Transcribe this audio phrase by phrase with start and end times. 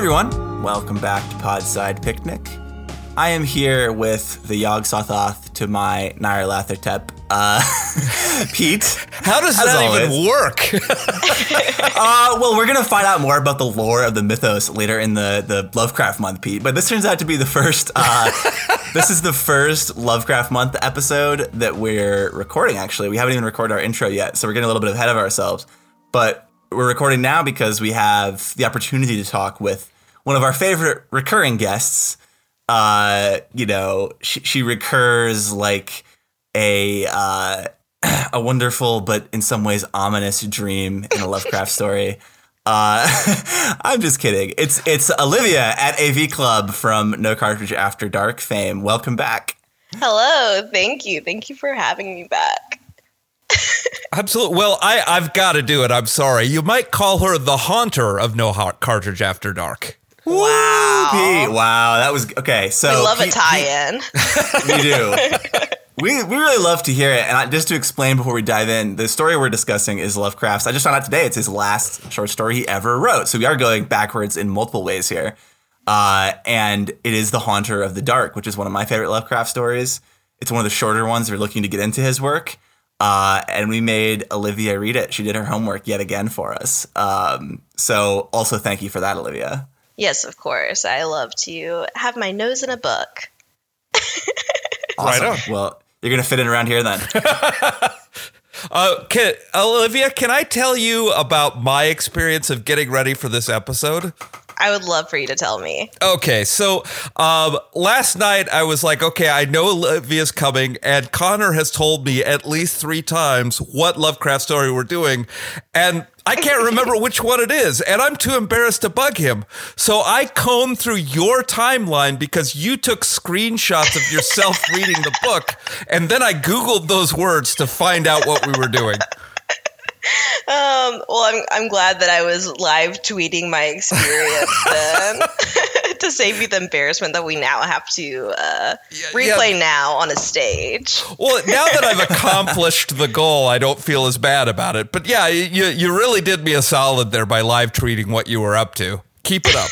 [0.00, 2.40] Everyone, welcome back to Podside Picnic.
[3.18, 7.60] I am here with the Yog Sothoth to my Nyarlathotep, uh,
[8.54, 9.06] Pete.
[9.10, 10.04] How does that always.
[10.04, 10.70] even work?
[12.02, 15.12] Uh, well, we're gonna find out more about the lore of the mythos later in
[15.12, 16.62] the the Lovecraft month, Pete.
[16.62, 17.90] But this turns out to be the first.
[17.94, 18.30] Uh,
[18.94, 22.78] this is the first Lovecraft month episode that we're recording.
[22.78, 25.10] Actually, we haven't even recorded our intro yet, so we're getting a little bit ahead
[25.10, 25.66] of ourselves.
[26.10, 29.90] But we're recording now because we have the opportunity to talk with
[30.24, 32.16] one of our favorite recurring guests.
[32.68, 36.04] Uh, you know, she, she recurs like
[36.54, 37.64] a uh,
[38.32, 42.18] a wonderful but in some ways ominous dream in a Lovecraft story.
[42.66, 44.54] Uh, I'm just kidding.
[44.56, 48.82] It's it's Olivia at AV Club from No Cartridge After Dark fame.
[48.82, 49.56] Welcome back.
[49.96, 51.20] Hello, thank you.
[51.20, 52.69] Thank you for having me back.
[54.12, 54.56] Absolutely.
[54.56, 55.90] Well, I, I've got to do it.
[55.92, 56.44] I'm sorry.
[56.44, 59.98] You might call her the haunter of No Heart Cartridge After Dark.
[60.24, 61.08] Wow.
[61.12, 62.70] Pete, wow, that was okay.
[62.70, 64.00] So I love a tie-in.
[64.00, 65.14] Pete, we do.
[66.00, 67.24] We, we really love to hear it.
[67.26, 70.66] And I, just to explain before we dive in, the story we're discussing is Lovecraft's.
[70.66, 73.28] I just found out today it's his last short story he ever wrote.
[73.28, 75.36] So we are going backwards in multiple ways here.
[75.86, 79.10] Uh, and it is The Haunter of the Dark, which is one of my favorite
[79.10, 80.00] Lovecraft stories.
[80.40, 81.30] It's one of the shorter ones.
[81.30, 82.58] We're looking to get into his work.
[83.00, 85.12] Uh, and we made Olivia read it.
[85.14, 86.86] She did her homework yet again for us.
[86.94, 89.66] Um, so also thank you for that, Olivia.
[89.96, 90.84] yes, of course.
[90.84, 93.30] I love to have my nose in a book.
[94.98, 95.24] Awesome.
[95.24, 95.52] Right on.
[95.52, 97.00] Well, you're going to fit in around here then.
[98.70, 103.48] Uh, can, Olivia, can I tell you about my experience of getting ready for this
[103.48, 104.12] episode?
[104.60, 105.90] I would love for you to tell me.
[106.02, 106.84] Okay, so
[107.16, 112.04] um, last night I was like, okay, I know Olivia's coming, and Connor has told
[112.04, 115.26] me at least three times what Lovecraft story we're doing,
[115.74, 119.46] and I can't remember which one it is, and I'm too embarrassed to bug him.
[119.76, 125.56] So I combed through your timeline because you took screenshots of yourself reading the book,
[125.88, 128.98] and then I Googled those words to find out what we were doing.
[130.48, 135.20] Um, well, I'm I'm glad that I was live tweeting my experience then
[136.00, 139.58] to save you the embarrassment that we now have to uh, Yeah, replay yeah.
[139.58, 141.02] now on a stage.
[141.18, 144.92] Well, now that I've accomplished the goal, I don't feel as bad about it.
[144.92, 148.40] But yeah, you you really did me a solid there by live tweeting what you
[148.40, 149.02] were up to.
[149.22, 149.70] Keep it up.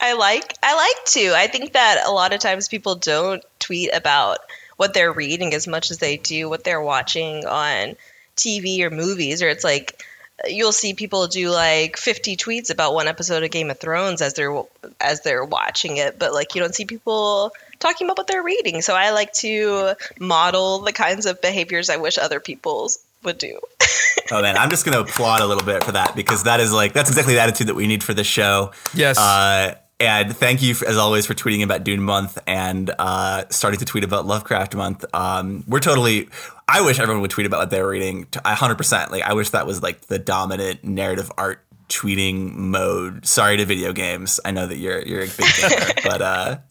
[0.00, 1.32] I like I like to.
[1.34, 4.38] I think that a lot of times people don't tweet about
[4.76, 7.96] what they're reading as much as they do what they're watching on
[8.36, 10.04] TV or movies or it's like
[10.46, 14.34] you'll see people do like 50 tweets about one episode of Game of Thrones as
[14.34, 14.62] they're
[15.00, 18.82] as they're watching it but like you don't see people talking about what they're reading
[18.82, 22.90] so I like to model the kinds of behaviors I wish other people
[23.22, 23.58] would do.
[24.32, 26.92] Oh man, I'm just gonna applaud a little bit for that because that is like
[26.92, 28.72] that's exactly the attitude that we need for this show.
[28.92, 29.16] Yes.
[29.16, 33.86] Uh, and thank you as always for tweeting about Dune Month and uh, starting to
[33.86, 35.04] tweet about Lovecraft Month.
[35.14, 36.28] Um, we're totally.
[36.68, 38.26] I wish everyone would tweet about what they're reading.
[38.26, 39.10] t- 100%.
[39.10, 43.26] Like I wish that was like the dominant narrative art tweeting mode.
[43.26, 44.40] Sorry to video games.
[44.44, 46.58] I know that you're you're a big gamer, but uh,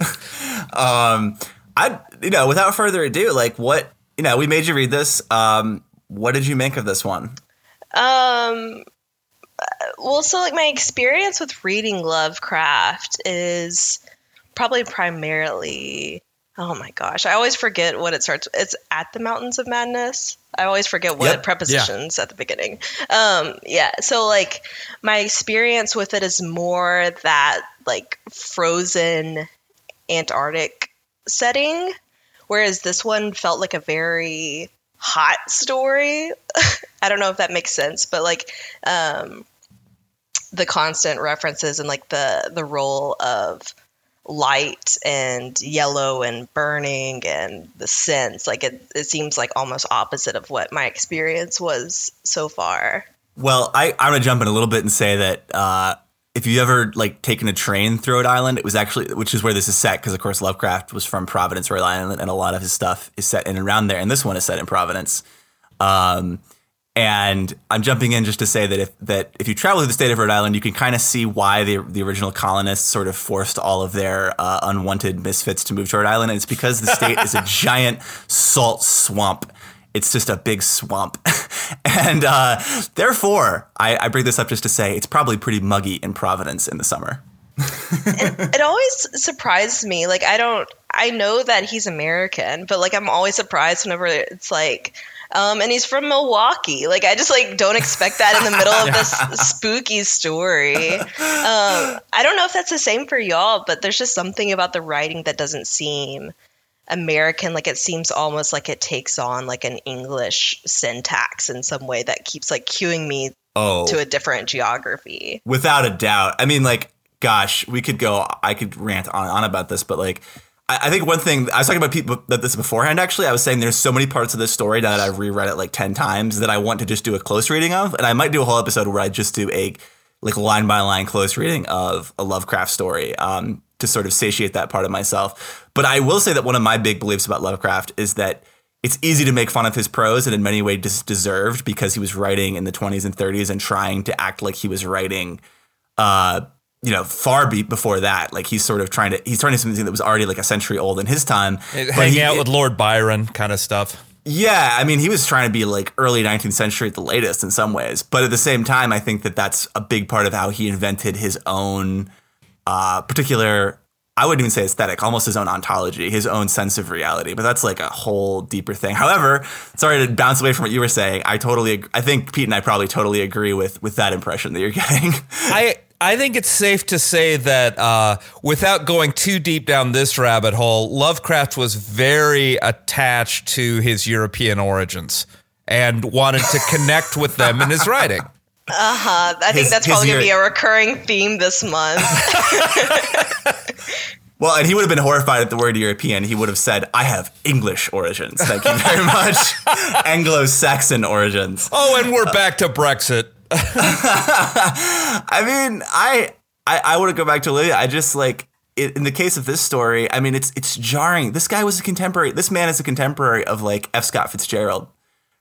[0.74, 1.38] um,
[1.78, 5.22] I you know without further ado, like what you know, we made you read this.
[5.30, 7.36] Um, what did you make of this one?
[7.94, 8.84] Um,
[9.98, 14.00] well, so like my experience with reading Lovecraft is
[14.56, 16.22] probably primarily.
[16.58, 18.48] Oh my gosh, I always forget what it starts.
[18.54, 20.38] It's at the Mountains of Madness.
[20.58, 21.44] I always forget what Yep.
[21.44, 22.80] prepositions at the beginning.
[23.10, 24.62] Um, yeah, so like
[25.02, 29.48] my experience with it is more that like frozen
[30.10, 30.92] Antarctic
[31.28, 31.92] setting,
[32.48, 34.70] whereas this one felt like a very
[35.06, 36.32] hot story.
[37.02, 38.50] I don't know if that makes sense, but like
[38.86, 39.46] um,
[40.52, 43.62] the constant references and like the the role of
[44.28, 50.36] light and yellow and burning and the sense like it, it seems like almost opposite
[50.36, 53.06] of what my experience was so far
[53.38, 55.96] Well, I, I'm going to jump in a little bit and say that uh,
[56.36, 59.42] if you ever like taken a train through Rhode Island, it was actually which is
[59.42, 62.34] where this is set because of course Lovecraft was from Providence, Rhode Island, and a
[62.34, 64.60] lot of his stuff is set in and around there, and this one is set
[64.60, 65.24] in Providence.
[65.80, 66.40] Um,
[66.98, 69.94] and I'm jumping in just to say that if that if you travel through the
[69.94, 73.08] state of Rhode Island, you can kind of see why the the original colonists sort
[73.08, 76.46] of forced all of their uh, unwanted misfits to move to Rhode Island, and it's
[76.46, 79.52] because the state is a giant salt swamp.
[79.96, 81.18] It's just a big swamp,
[81.86, 82.62] and uh,
[82.96, 86.68] therefore, I, I bring this up just to say it's probably pretty muggy in Providence
[86.68, 87.24] in the summer.
[87.58, 90.06] it always surprised me.
[90.08, 94.52] Like I don't, I know that he's American, but like I'm always surprised whenever it's
[94.52, 94.94] like
[95.32, 96.88] um, and he's from Milwaukee.
[96.88, 99.12] Like I just like don't expect that in the middle of this
[99.50, 100.76] spooky story.
[100.96, 104.74] Um, I don't know if that's the same for y'all, but there's just something about
[104.74, 106.32] the writing that doesn't seem
[106.88, 107.54] American.
[107.54, 112.04] Like it seems almost like it takes on like an English syntax in some way
[112.04, 115.42] that keeps like cueing me Oh, to a different geography.
[115.46, 116.36] without a doubt.
[116.40, 116.92] I mean, like,
[117.22, 118.28] gosh, we could go.
[118.44, 120.22] I could rant on on about this, but like.
[120.68, 123.00] I I think one thing I was talking about people that this beforehand.
[123.00, 125.48] Actually, I was saying there's so many parts of this story now that I've reread
[125.48, 128.06] it like ten times that I want to just do a close reading of, and
[128.06, 129.74] I might do a whole episode where I just do a
[130.24, 134.54] like line by line close reading of a Lovecraft story um, to sort of satiate
[134.54, 135.68] that part of myself.
[135.74, 138.44] But I will say that one of my big beliefs about Lovecraft is that
[138.84, 141.94] it's easy to make fun of his prose and in many ways dis- deserved because
[141.96, 144.86] he was writing in the 20s and 30s and trying to act like he was
[144.86, 145.40] writing
[145.98, 146.42] uh,
[146.82, 148.32] you know, far be before that.
[148.32, 150.44] Like he's sort of trying to he's trying to something that was already like a
[150.44, 151.56] century old in his time.
[151.74, 154.06] But Hanging he- out with Lord Byron kind of stuff.
[154.24, 157.44] yeah, I mean, he was trying to be like early 19th century at the latest
[157.44, 160.28] in some ways, but at the same time, I think that that's a big part
[160.28, 162.12] of how he invented his own
[162.68, 163.80] uh, particular.
[164.18, 167.34] I wouldn't even say aesthetic, almost his own ontology, his own sense of reality.
[167.34, 168.96] But that's like a whole deeper thing.
[168.96, 169.44] However,
[169.76, 171.24] sorry to bounce away from what you were saying.
[171.26, 174.62] I totally, I think Pete and I probably totally agree with with that impression that
[174.62, 175.12] you're getting.
[175.32, 180.18] I I think it's safe to say that uh, without going too deep down this
[180.18, 185.26] rabbit hole, Lovecraft was very attached to his European origins
[185.68, 188.22] and wanted to connect with them in his writing.
[188.68, 189.36] Uh, huh.
[189.42, 192.02] I think His- that's his probably going to be a recurring theme this month.
[194.40, 196.24] well, and he would have been horrified at the word European.
[196.24, 198.42] He would have said, "I have English origins.
[198.42, 199.38] Thank you very much,
[200.06, 203.26] Anglo-Saxon origins." Oh, and we're back to Brexit.
[203.52, 206.32] I mean, I
[206.66, 207.78] I, I want to go back to Olivia.
[207.78, 210.12] I just like it, in the case of this story.
[210.12, 211.32] I mean, it's it's jarring.
[211.34, 212.32] This guy was a contemporary.
[212.32, 214.04] This man is a contemporary of like F.
[214.04, 214.88] Scott Fitzgerald,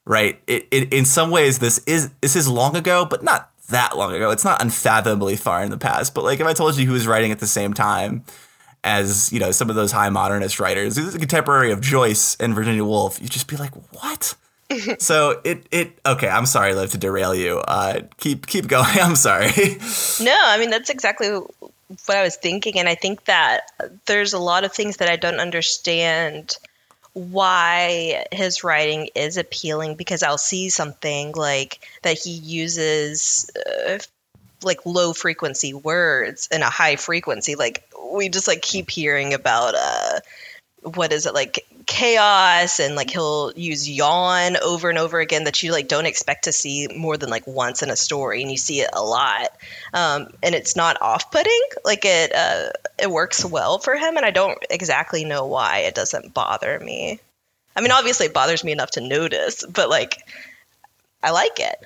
[0.05, 0.41] right?
[0.47, 4.15] It, it in some ways this is this is long ago, but not that long
[4.15, 4.31] ago.
[4.31, 6.15] It's not unfathomably far in the past.
[6.15, 8.25] But like if I told you who was writing at the same time
[8.83, 12.55] as you know some of those high modernist writers, who's a contemporary of Joyce and
[12.55, 14.35] Virginia Woolf, you'd just be like, what?
[14.99, 16.29] so it it okay.
[16.29, 17.59] I'm sorry, Liv, to derail you.
[17.59, 18.87] Uh, keep keep going.
[19.01, 19.51] I'm sorry.
[20.21, 23.71] No, I mean that's exactly what I was thinking, and I think that
[24.07, 26.57] there's a lot of things that I don't understand
[27.15, 33.51] why his writing is appealing because I'll see something like that he uses
[33.89, 33.99] uh,
[34.65, 39.75] like low frequency words and a high frequency like we just like keep hearing about
[39.77, 40.21] uh
[40.85, 45.63] what is it like chaos and like he'll use yawn over and over again that
[45.63, 48.57] you like don't expect to see more than like once in a story and you
[48.57, 49.49] see it a lot.
[49.93, 54.31] Um, and it's not off-putting like it uh, it works well for him and i
[54.31, 57.19] don't exactly know why it doesn't bother me.
[57.75, 60.19] I mean obviously it bothers me enough to notice but like
[61.23, 61.77] i like it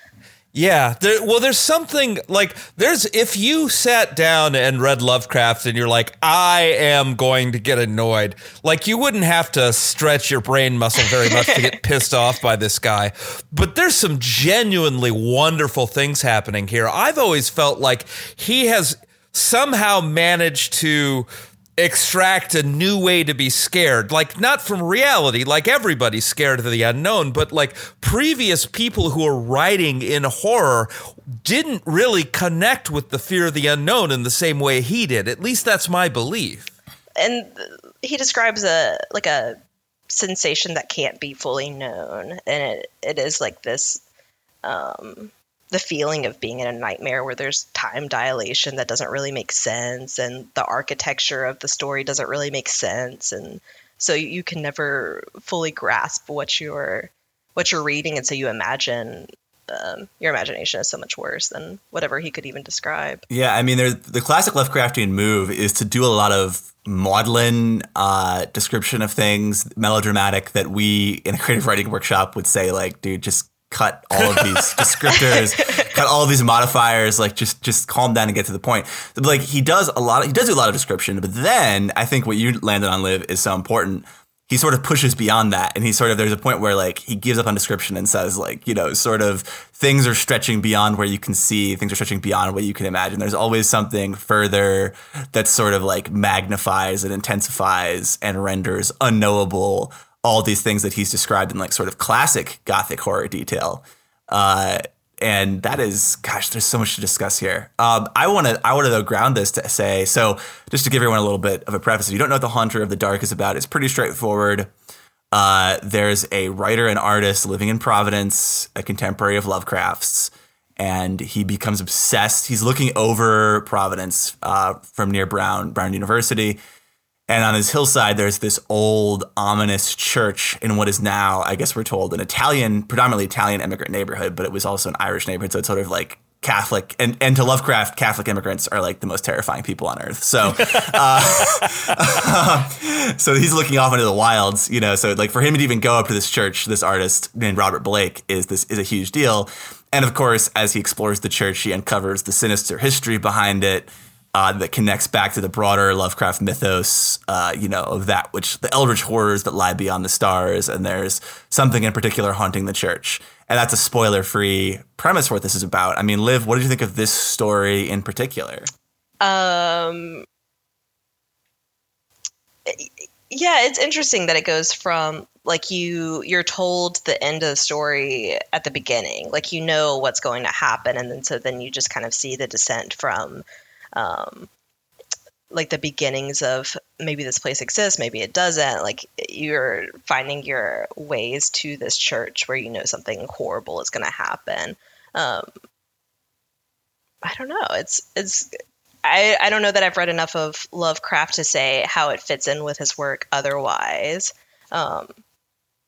[0.53, 5.77] Yeah, there, well, there's something like there's if you sat down and read Lovecraft and
[5.77, 10.41] you're like, I am going to get annoyed, like you wouldn't have to stretch your
[10.41, 13.13] brain muscle very much to get pissed off by this guy.
[13.53, 16.89] But there's some genuinely wonderful things happening here.
[16.89, 18.97] I've always felt like he has
[19.33, 21.27] somehow managed to
[21.79, 24.11] extract a new way to be scared.
[24.11, 29.25] Like not from reality like everybody's scared of the unknown but like previous people who
[29.25, 30.89] are writing in horror
[31.45, 35.29] didn't really connect with the fear of the unknown in the same way he did.
[35.29, 36.67] At least that's my belief.
[37.17, 37.47] And
[38.03, 39.57] he describes a like a
[40.09, 42.39] sensation that can't be fully known.
[42.47, 44.01] And it, it is like this
[44.65, 45.31] um
[45.71, 49.53] the feeling of being in a nightmare where there's time dilation that doesn't really make
[49.53, 53.33] sense and the architecture of the story doesn't really make sense.
[53.33, 53.61] And
[53.99, 57.11] so you, can never fully grasp what you're
[57.55, 58.17] what you're reading.
[58.17, 59.27] And so you imagine
[59.69, 63.25] um, your imagination is so much worse than whatever he could even describe.
[63.29, 68.47] Yeah, I mean, the classic Lovecraftian move is to do a lot of maudlin uh,
[68.47, 73.23] description of things, melodramatic, that we in a creative writing workshop would say, like, dude,
[73.23, 75.57] just cut all of these descriptors,
[75.95, 78.87] cut all of these modifiers, like just just calm down and get to the point.
[79.17, 80.23] Like he does a lot.
[80.23, 82.89] Of, he does do a lot of description, but then I think what you landed
[82.89, 84.05] on, live is so important.
[84.49, 86.99] He sort of pushes beyond that, and he sort of there's a point where like
[86.99, 90.61] he gives up on description and says like you know sort of things are stretching
[90.63, 93.19] beyond where you can see, things are stretching beyond what you can imagine.
[93.19, 94.95] There's always something further
[95.33, 99.93] that sort of like magnifies and intensifies and renders unknowable
[100.29, 103.83] all these things that he's described in like sort of classic gothic horror detail.
[104.29, 104.79] Uh,
[105.23, 107.71] and that is, gosh, there's so much to discuss here.
[107.79, 110.39] Um, I want to, I want to ground this to say, so
[110.71, 112.43] just to give everyone a little bit of a preface, if you don't know what
[112.43, 114.69] the Haunter of the Dark is about, it's pretty straightforward.
[115.33, 120.31] Uh, there's a writer and artist living in Providence, a contemporary of Lovecraft's,
[120.77, 122.47] and he becomes obsessed.
[122.47, 126.61] He's looking over Providence uh, from near Brown Brown University,
[127.29, 131.77] and on his hillside, there's this old, ominous church in what is now, I guess
[131.77, 135.53] we're told, an Italian, predominantly Italian immigrant neighborhood, but it was also an Irish neighborhood.
[135.53, 139.07] So it's sort of like Catholic, and, and to Lovecraft, Catholic immigrants are like the
[139.07, 140.23] most terrifying people on earth.
[140.23, 140.55] So,
[140.95, 141.21] uh,
[143.19, 144.95] so he's looking off into the wilds, you know.
[144.95, 147.81] So like for him to even go up to this church, this artist named Robert
[147.81, 149.51] Blake is this is a huge deal.
[149.93, 153.91] And of course, as he explores the church, he uncovers the sinister history behind it
[154.39, 158.61] uh, that connects back to the broader Lovecraft mythos, uh, you know, of that which
[158.61, 162.73] the eldritch horrors that lie beyond the stars, and there's something in particular haunting the
[162.73, 163.21] church.
[163.49, 165.99] And that's a spoiler-free premise for what this is about.
[165.99, 168.63] I mean, Liv, what did you think of this story in particular?
[169.21, 170.25] Um,
[173.29, 177.57] yeah, it's interesting that it goes from like you you're told the end of the
[177.57, 181.61] story at the beginning, like you know what's going to happen, and then so then
[181.61, 183.43] you just kind of see the descent from
[183.93, 184.49] um,
[185.51, 188.83] like the beginnings of maybe this place exists, maybe it doesn't.
[188.83, 194.05] Like you're finding your ways to this church where you know something horrible is going
[194.05, 194.77] to happen.
[195.15, 195.45] Um,
[197.23, 197.67] I don't know.
[197.73, 198.51] It's it's.
[199.03, 202.49] I, I don't know that I've read enough of Lovecraft to say how it fits
[202.49, 204.35] in with his work otherwise.
[204.73, 205.09] Um,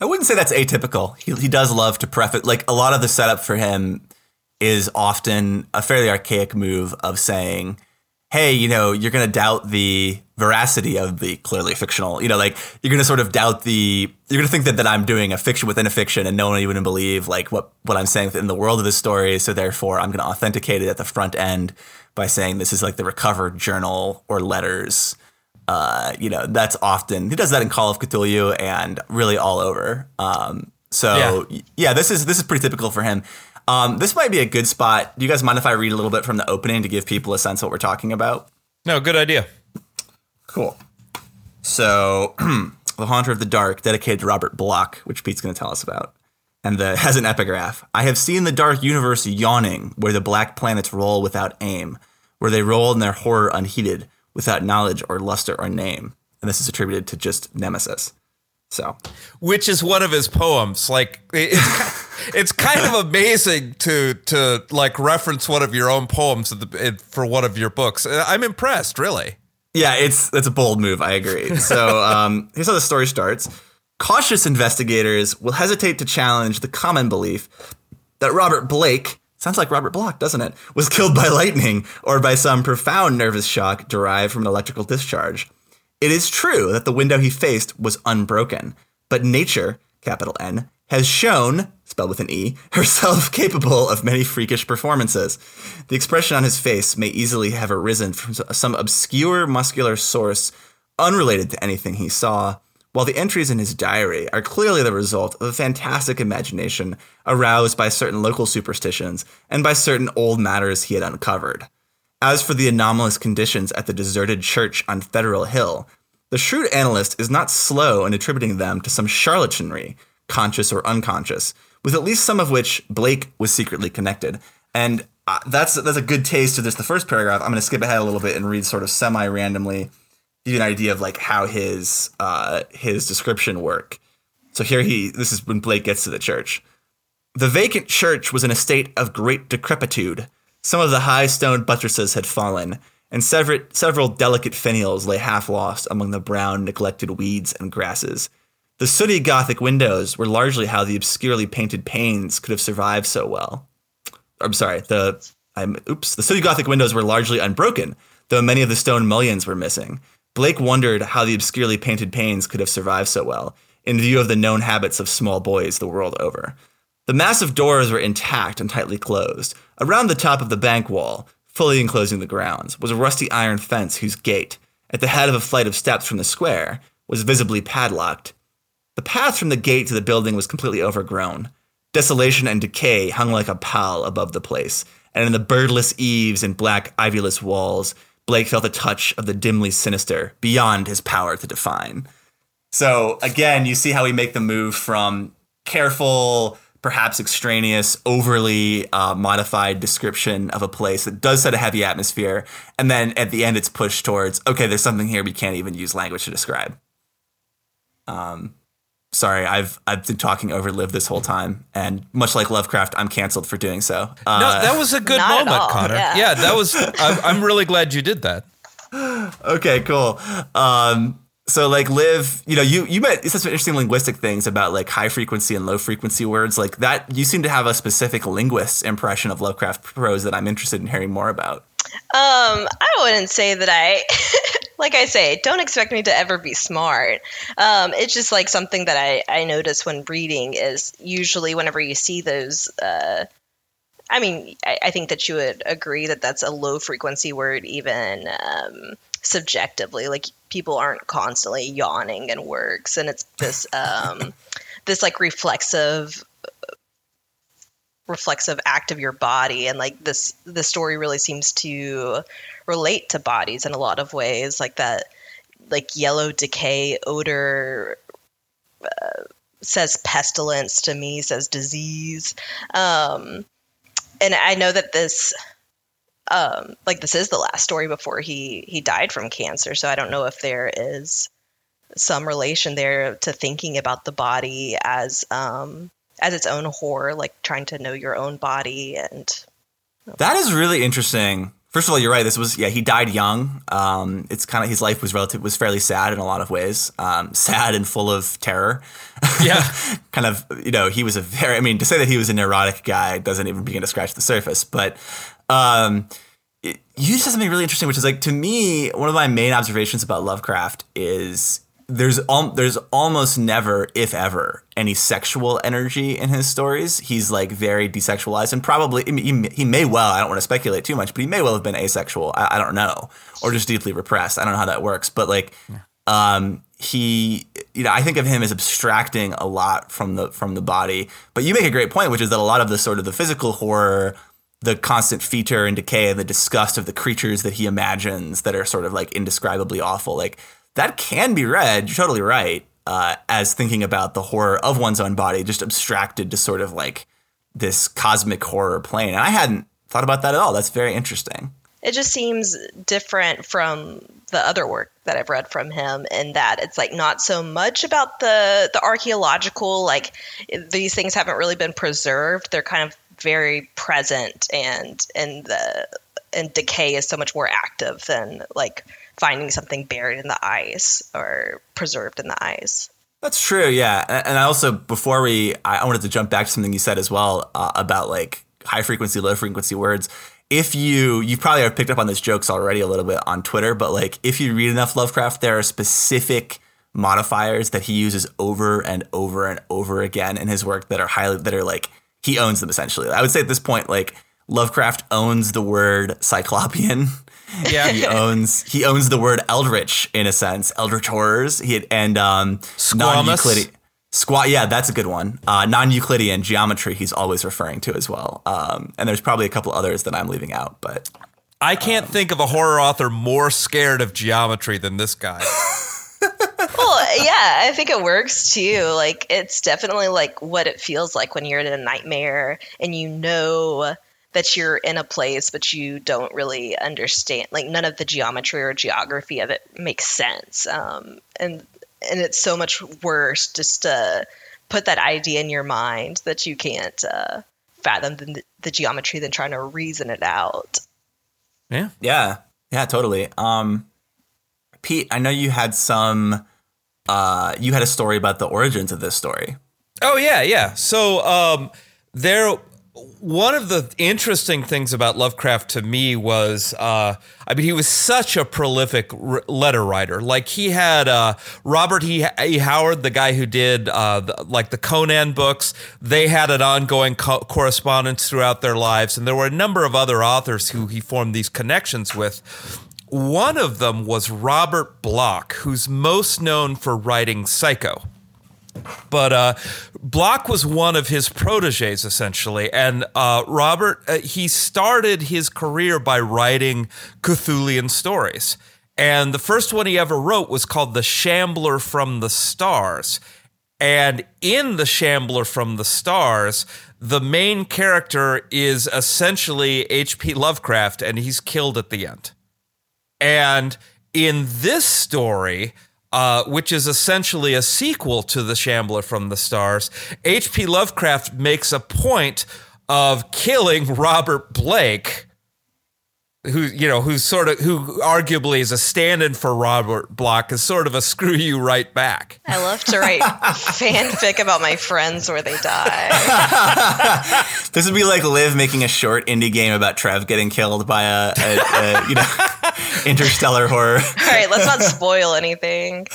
[0.01, 1.19] I wouldn't say that's atypical.
[1.19, 4.01] He, he does love to preface, like a lot of the setup for him
[4.61, 7.79] is often a fairly archaic move of saying,
[8.31, 12.37] hey, you know, you're going to doubt the veracity of the clearly fictional, you know,
[12.37, 15.05] like you're going to sort of doubt the, you're going to think that, that I'm
[15.05, 18.07] doing a fiction within a fiction and no one even believe like what, what I'm
[18.07, 19.39] saying in the world of the story.
[19.41, 21.75] So therefore I'm going to authenticate it at the front end
[22.15, 25.17] by saying this is like the recovered journal or letters.
[25.67, 29.59] Uh, you know, that's often, he does that in Call of Cthulhu and really all
[29.59, 30.09] over.
[30.21, 31.61] Um, so yeah.
[31.77, 33.25] yeah, this is, this is pretty typical for him.
[33.69, 35.19] Um, this might be a good spot.
[35.19, 37.07] Do you guys mind if I read a little bit from the opening to give
[37.07, 38.49] people a sense of what we're talking about?
[38.85, 39.47] No, good idea.
[40.47, 40.77] Cool.
[41.63, 42.35] So,
[42.97, 45.83] The Haunter of the Dark, dedicated to Robert Bloch, which Pete's going to tell us
[45.83, 46.15] about.
[46.65, 47.87] And the, has an epigraph.
[47.95, 51.99] I have seen the dark universe yawning, where the black planets roll without aim,
[52.39, 56.15] where they roll in their horror unheeded, without knowledge or luster or name.
[56.41, 58.13] And this is attributed to just Nemesis.
[58.71, 58.97] So,
[59.41, 60.89] which is one of his poems.
[60.89, 66.55] Like it's it's kind of amazing to to like reference one of your own poems
[67.03, 68.07] for one of your books.
[68.07, 69.35] Uh, I'm impressed, really.
[69.75, 71.03] Yeah, it's it's a bold move.
[71.03, 71.57] I agree.
[71.57, 73.49] So um, here's how the story starts.
[73.99, 77.49] Cautious investigators will hesitate to challenge the common belief
[78.21, 80.55] that Robert Blake sounds like Robert Bloch, doesn't it?
[80.75, 85.51] Was killed by lightning or by some profound nervous shock derived from an electrical discharge.
[86.01, 88.75] It is true that the window he faced was unbroken,
[89.11, 94.67] but nature, capital N, has shown, spelled with an E, herself capable of many freakish
[94.67, 95.39] performances.
[95.89, 100.53] The expression on his face may easily have arisen from some obscure muscular source
[100.99, 102.57] unrelated to anything he saw,
[102.93, 107.77] while the entries in his diary are clearly the result of a fantastic imagination aroused
[107.77, 111.69] by certain local superstitions and by certain old matters he had uncovered.
[112.23, 115.89] As for the anomalous conditions at the deserted church on Federal Hill,
[116.31, 119.97] the shrewd analyst is not slow in attributing them to some charlatanry,
[120.29, 124.39] conscious or unconscious, with at least some of which Blake was secretly connected.
[124.75, 127.41] And uh, that's that's a good taste of just the first paragraph.
[127.41, 129.91] I'm going to skip ahead a little bit and read sort of semi randomly,
[130.45, 133.99] give you an idea of like how his uh, his description work.
[134.53, 136.63] So here he this is when Blake gets to the church.
[137.35, 140.29] The vacant church was in a state of great decrepitude
[140.63, 142.79] some of the high stone buttresses had fallen,
[143.11, 148.31] and several, several delicate finials lay half lost among the brown, neglected weeds and grasses.
[148.79, 153.27] The sooty Gothic windows were largely how the obscurely painted panes could have survived so
[153.27, 153.69] well.
[154.41, 155.27] I'm sorry, the
[155.57, 157.97] I'm oops, the sooty Gothic windows were largely unbroken,
[158.29, 160.01] though many of the stone mullions were missing.
[160.35, 164.29] Blake wondered how the obscurely painted panes could have survived so well, in view of
[164.29, 166.55] the known habits of small boys the world over.
[167.11, 169.57] The massive doors were intact and tightly closed.
[169.81, 173.59] Around the top of the bank wall, fully enclosing the grounds, was a rusty iron
[173.59, 174.59] fence whose gate,
[174.91, 178.33] at the head of a flight of steps from the square, was visibly padlocked.
[178.95, 181.51] The path from the gate to the building was completely overgrown.
[181.93, 186.45] Desolation and decay hung like a pall above the place, and in the birdless eaves
[186.45, 187.97] and black ivyless walls,
[188.29, 192.07] Blake felt a touch of the dimly sinister beyond his power to define.
[192.71, 199.15] So again, you see how we make the move from careful, perhaps extraneous, overly uh,
[199.15, 202.45] modified description of a place that does set a heavy atmosphere,
[202.79, 205.75] and then at the end, it's pushed towards okay, there's something here we can't even
[205.75, 206.79] use language to describe.
[208.07, 208.55] Um,
[209.13, 213.09] sorry, I've I've been talking over Liv this whole time, and much like Lovecraft, I'm
[213.09, 214.15] canceled for doing so.
[214.27, 215.95] Uh, no, that was a good moment, all, Connor.
[215.95, 216.17] yeah.
[216.17, 216.75] Yeah, that was.
[216.77, 218.47] I'm, I'm really glad you did that.
[219.45, 220.19] okay, cool.
[220.55, 221.21] Um,
[221.51, 225.09] so like Liv, you know, you you met some interesting linguistic things about like high
[225.09, 227.15] frequency and low frequency words like that.
[227.15, 230.87] You seem to have a specific linguist's impression of Lovecraft prose that I'm interested in
[230.87, 231.65] hearing more about.
[232.13, 234.03] Um, I wouldn't say that I,
[234.79, 237.21] like I say, don't expect me to ever be smart.
[237.57, 241.95] Um, it's just like something that I, I notice when reading is usually whenever you
[241.95, 243.25] see those, uh,
[244.09, 247.65] I mean, I, I think that you would agree that that's a low frequency word,
[247.65, 250.09] even um, subjectively.
[250.09, 254.33] Like people aren't constantly yawning and works, and it's this um,
[254.85, 256.25] this like reflexive
[258.11, 262.23] reflexive act of your body and like this the story really seems to
[262.67, 265.05] relate to bodies in a lot of ways like that
[265.71, 267.97] like yellow decay odor
[268.83, 269.23] uh,
[269.63, 272.35] says pestilence to me says disease
[272.75, 273.45] um
[274.21, 275.33] and i know that this
[276.31, 279.95] um like this is the last story before he he died from cancer so i
[279.95, 281.29] don't know if there is
[281.97, 287.41] some relation there to thinking about the body as um as its own horror, like
[287.43, 289.45] trying to know your own body and
[290.19, 291.53] That is really interesting.
[291.69, 292.25] First of all, you're right.
[292.25, 292.69] This was yeah.
[292.69, 293.63] He died young.
[293.71, 296.51] Um, it's kind of his life was relative was fairly sad in a lot of
[296.51, 296.91] ways.
[296.99, 298.83] Um, sad and full of terror.
[299.41, 299.63] Yeah.
[300.13, 301.57] kind of you know he was a very.
[301.57, 304.15] I mean to say that he was a neurotic guy doesn't even begin to scratch
[304.15, 304.65] the surface.
[304.65, 304.97] But
[305.51, 306.09] um,
[306.63, 309.53] it, you said something really interesting, which is like to me one of my main
[309.53, 316.29] observations about Lovecraft is there's al- there's almost never, if ever, any sexual energy in
[316.29, 317.01] his stories.
[317.01, 320.13] He's like very desexualized, and probably I mean, he, he may well.
[320.13, 322.33] I don't want to speculate too much, but he may well have been asexual.
[322.37, 323.11] I, I don't know,
[323.43, 324.39] or just deeply repressed.
[324.39, 325.53] I don't know how that works, but like,
[326.07, 330.55] um, he, you know, I think of him as abstracting a lot from the from
[330.55, 331.09] the body.
[331.35, 333.05] But you make a great point, which is that a lot of the sort of
[333.05, 334.17] the physical horror
[334.63, 338.55] the constant feature and decay and the disgust of the creatures that he imagines that
[338.55, 340.17] are sort of like indescribably awful.
[340.17, 340.39] Like
[340.75, 345.01] that can be read, you're totally right, uh, as thinking about the horror of one's
[345.01, 347.07] own body, just abstracted to sort of like
[347.55, 349.11] this cosmic horror plane.
[349.11, 350.53] And I hadn't thought about that at all.
[350.53, 351.53] That's very interesting.
[351.83, 356.63] it just seems different from the other work that I've read from him in that
[356.63, 360.13] it's like not so much about the the archaeological like
[360.71, 365.89] these things haven't really been preserved they're kind of very present and and the
[366.33, 368.85] and decay is so much more active than like
[369.19, 372.91] finding something buried in the ice or preserved in the ice.
[373.21, 374.23] That's true, yeah.
[374.27, 377.11] And I also, before we, I wanted to jump back to something you said as
[377.11, 380.09] well uh, about like high frequency, low frequency words.
[380.49, 383.43] If you, you probably have picked up on these jokes already a little bit on
[383.43, 386.61] Twitter, but like if you read enough Lovecraft, there are specific
[386.95, 391.07] modifiers that he uses over and over and over again in his work that are
[391.07, 391.91] highly, that are like,
[392.23, 393.09] he owns them essentially.
[393.09, 394.15] I would say at this point, like
[394.49, 397.09] Lovecraft owns the word cyclopean.
[397.69, 397.89] Yeah.
[397.89, 402.17] he owns he owns the word eldritch in a sense eldritch horrors he had, and
[402.17, 402.61] um
[402.95, 403.75] non-euclidean
[404.13, 408.43] squat yeah that's a good one uh, non-euclidean geometry he's always referring to as well
[408.47, 411.11] um, and there's probably a couple others that i'm leaving out but
[411.63, 415.45] I can't think of a horror author more scared of geometry than this guy.
[416.77, 418.85] well, yeah, I think it works too.
[418.95, 423.09] Like it's definitely like what it feels like when you're in a nightmare and you
[423.09, 423.95] know
[424.33, 428.63] that you're in a place but you don't really understand like none of the geometry
[428.63, 430.67] or geography of it makes sense.
[430.67, 431.67] Um, and
[432.11, 434.27] and it's so much worse just to
[434.69, 437.43] put that idea in your mind that you can't uh,
[437.83, 440.79] fathom the, the geometry than trying to reason it out.
[441.71, 441.91] Yeah.
[442.01, 442.39] yeah
[442.73, 443.87] yeah totally um
[444.83, 446.45] pete i know you had some
[447.11, 449.57] uh you had a story about the origins of this story
[450.03, 450.75] Oh yeah, yeah.
[450.75, 451.71] So um,
[452.15, 452.53] there,
[453.21, 457.87] one of the interesting things about Lovecraft to me was, uh, I mean, he was
[457.87, 460.23] such a prolific r- letter writer.
[460.23, 462.25] Like he had uh, Robert E.
[462.43, 462.59] e.
[462.59, 465.75] Howard, the guy who did uh, the, like the Conan books.
[466.01, 469.95] They had an ongoing co- correspondence throughout their lives, and there were a number of
[469.95, 472.41] other authors who he formed these connections with.
[473.11, 478.05] One of them was Robert Bloch, who's most known for writing Psycho.
[479.11, 479.55] But uh,
[480.01, 482.73] Bloch was one of his proteges, essentially.
[482.73, 486.89] And uh, Robert, uh, he started his career by writing
[487.23, 488.57] Cthulhian stories.
[488.97, 493.19] And the first one he ever wrote was called The Shambler from the Stars.
[493.81, 496.65] And in The Shambler from the Stars,
[497.01, 500.35] the main character is essentially H.P.
[500.35, 502.33] Lovecraft, and he's killed at the end.
[503.21, 503.77] And
[504.13, 505.75] in this story,
[506.13, 509.91] uh, which is essentially a sequel to The Shambler from the Stars,
[510.25, 510.67] H.P.
[510.67, 512.47] Lovecraft makes a point
[512.89, 515.27] of killing Robert Blake,
[516.45, 520.63] who you know, who's sort of who arguably is a stand-in for Robert Bloch is
[520.63, 522.41] sort of a screw you right back.
[522.47, 527.47] I love to write fanfic about my friends where they die.
[527.73, 531.03] This would be like Liv making a short indie game about Trev getting killed by
[531.05, 532.27] a, a, a you know
[533.07, 533.99] interstellar horror.
[533.99, 536.07] All right, let's not spoil anything.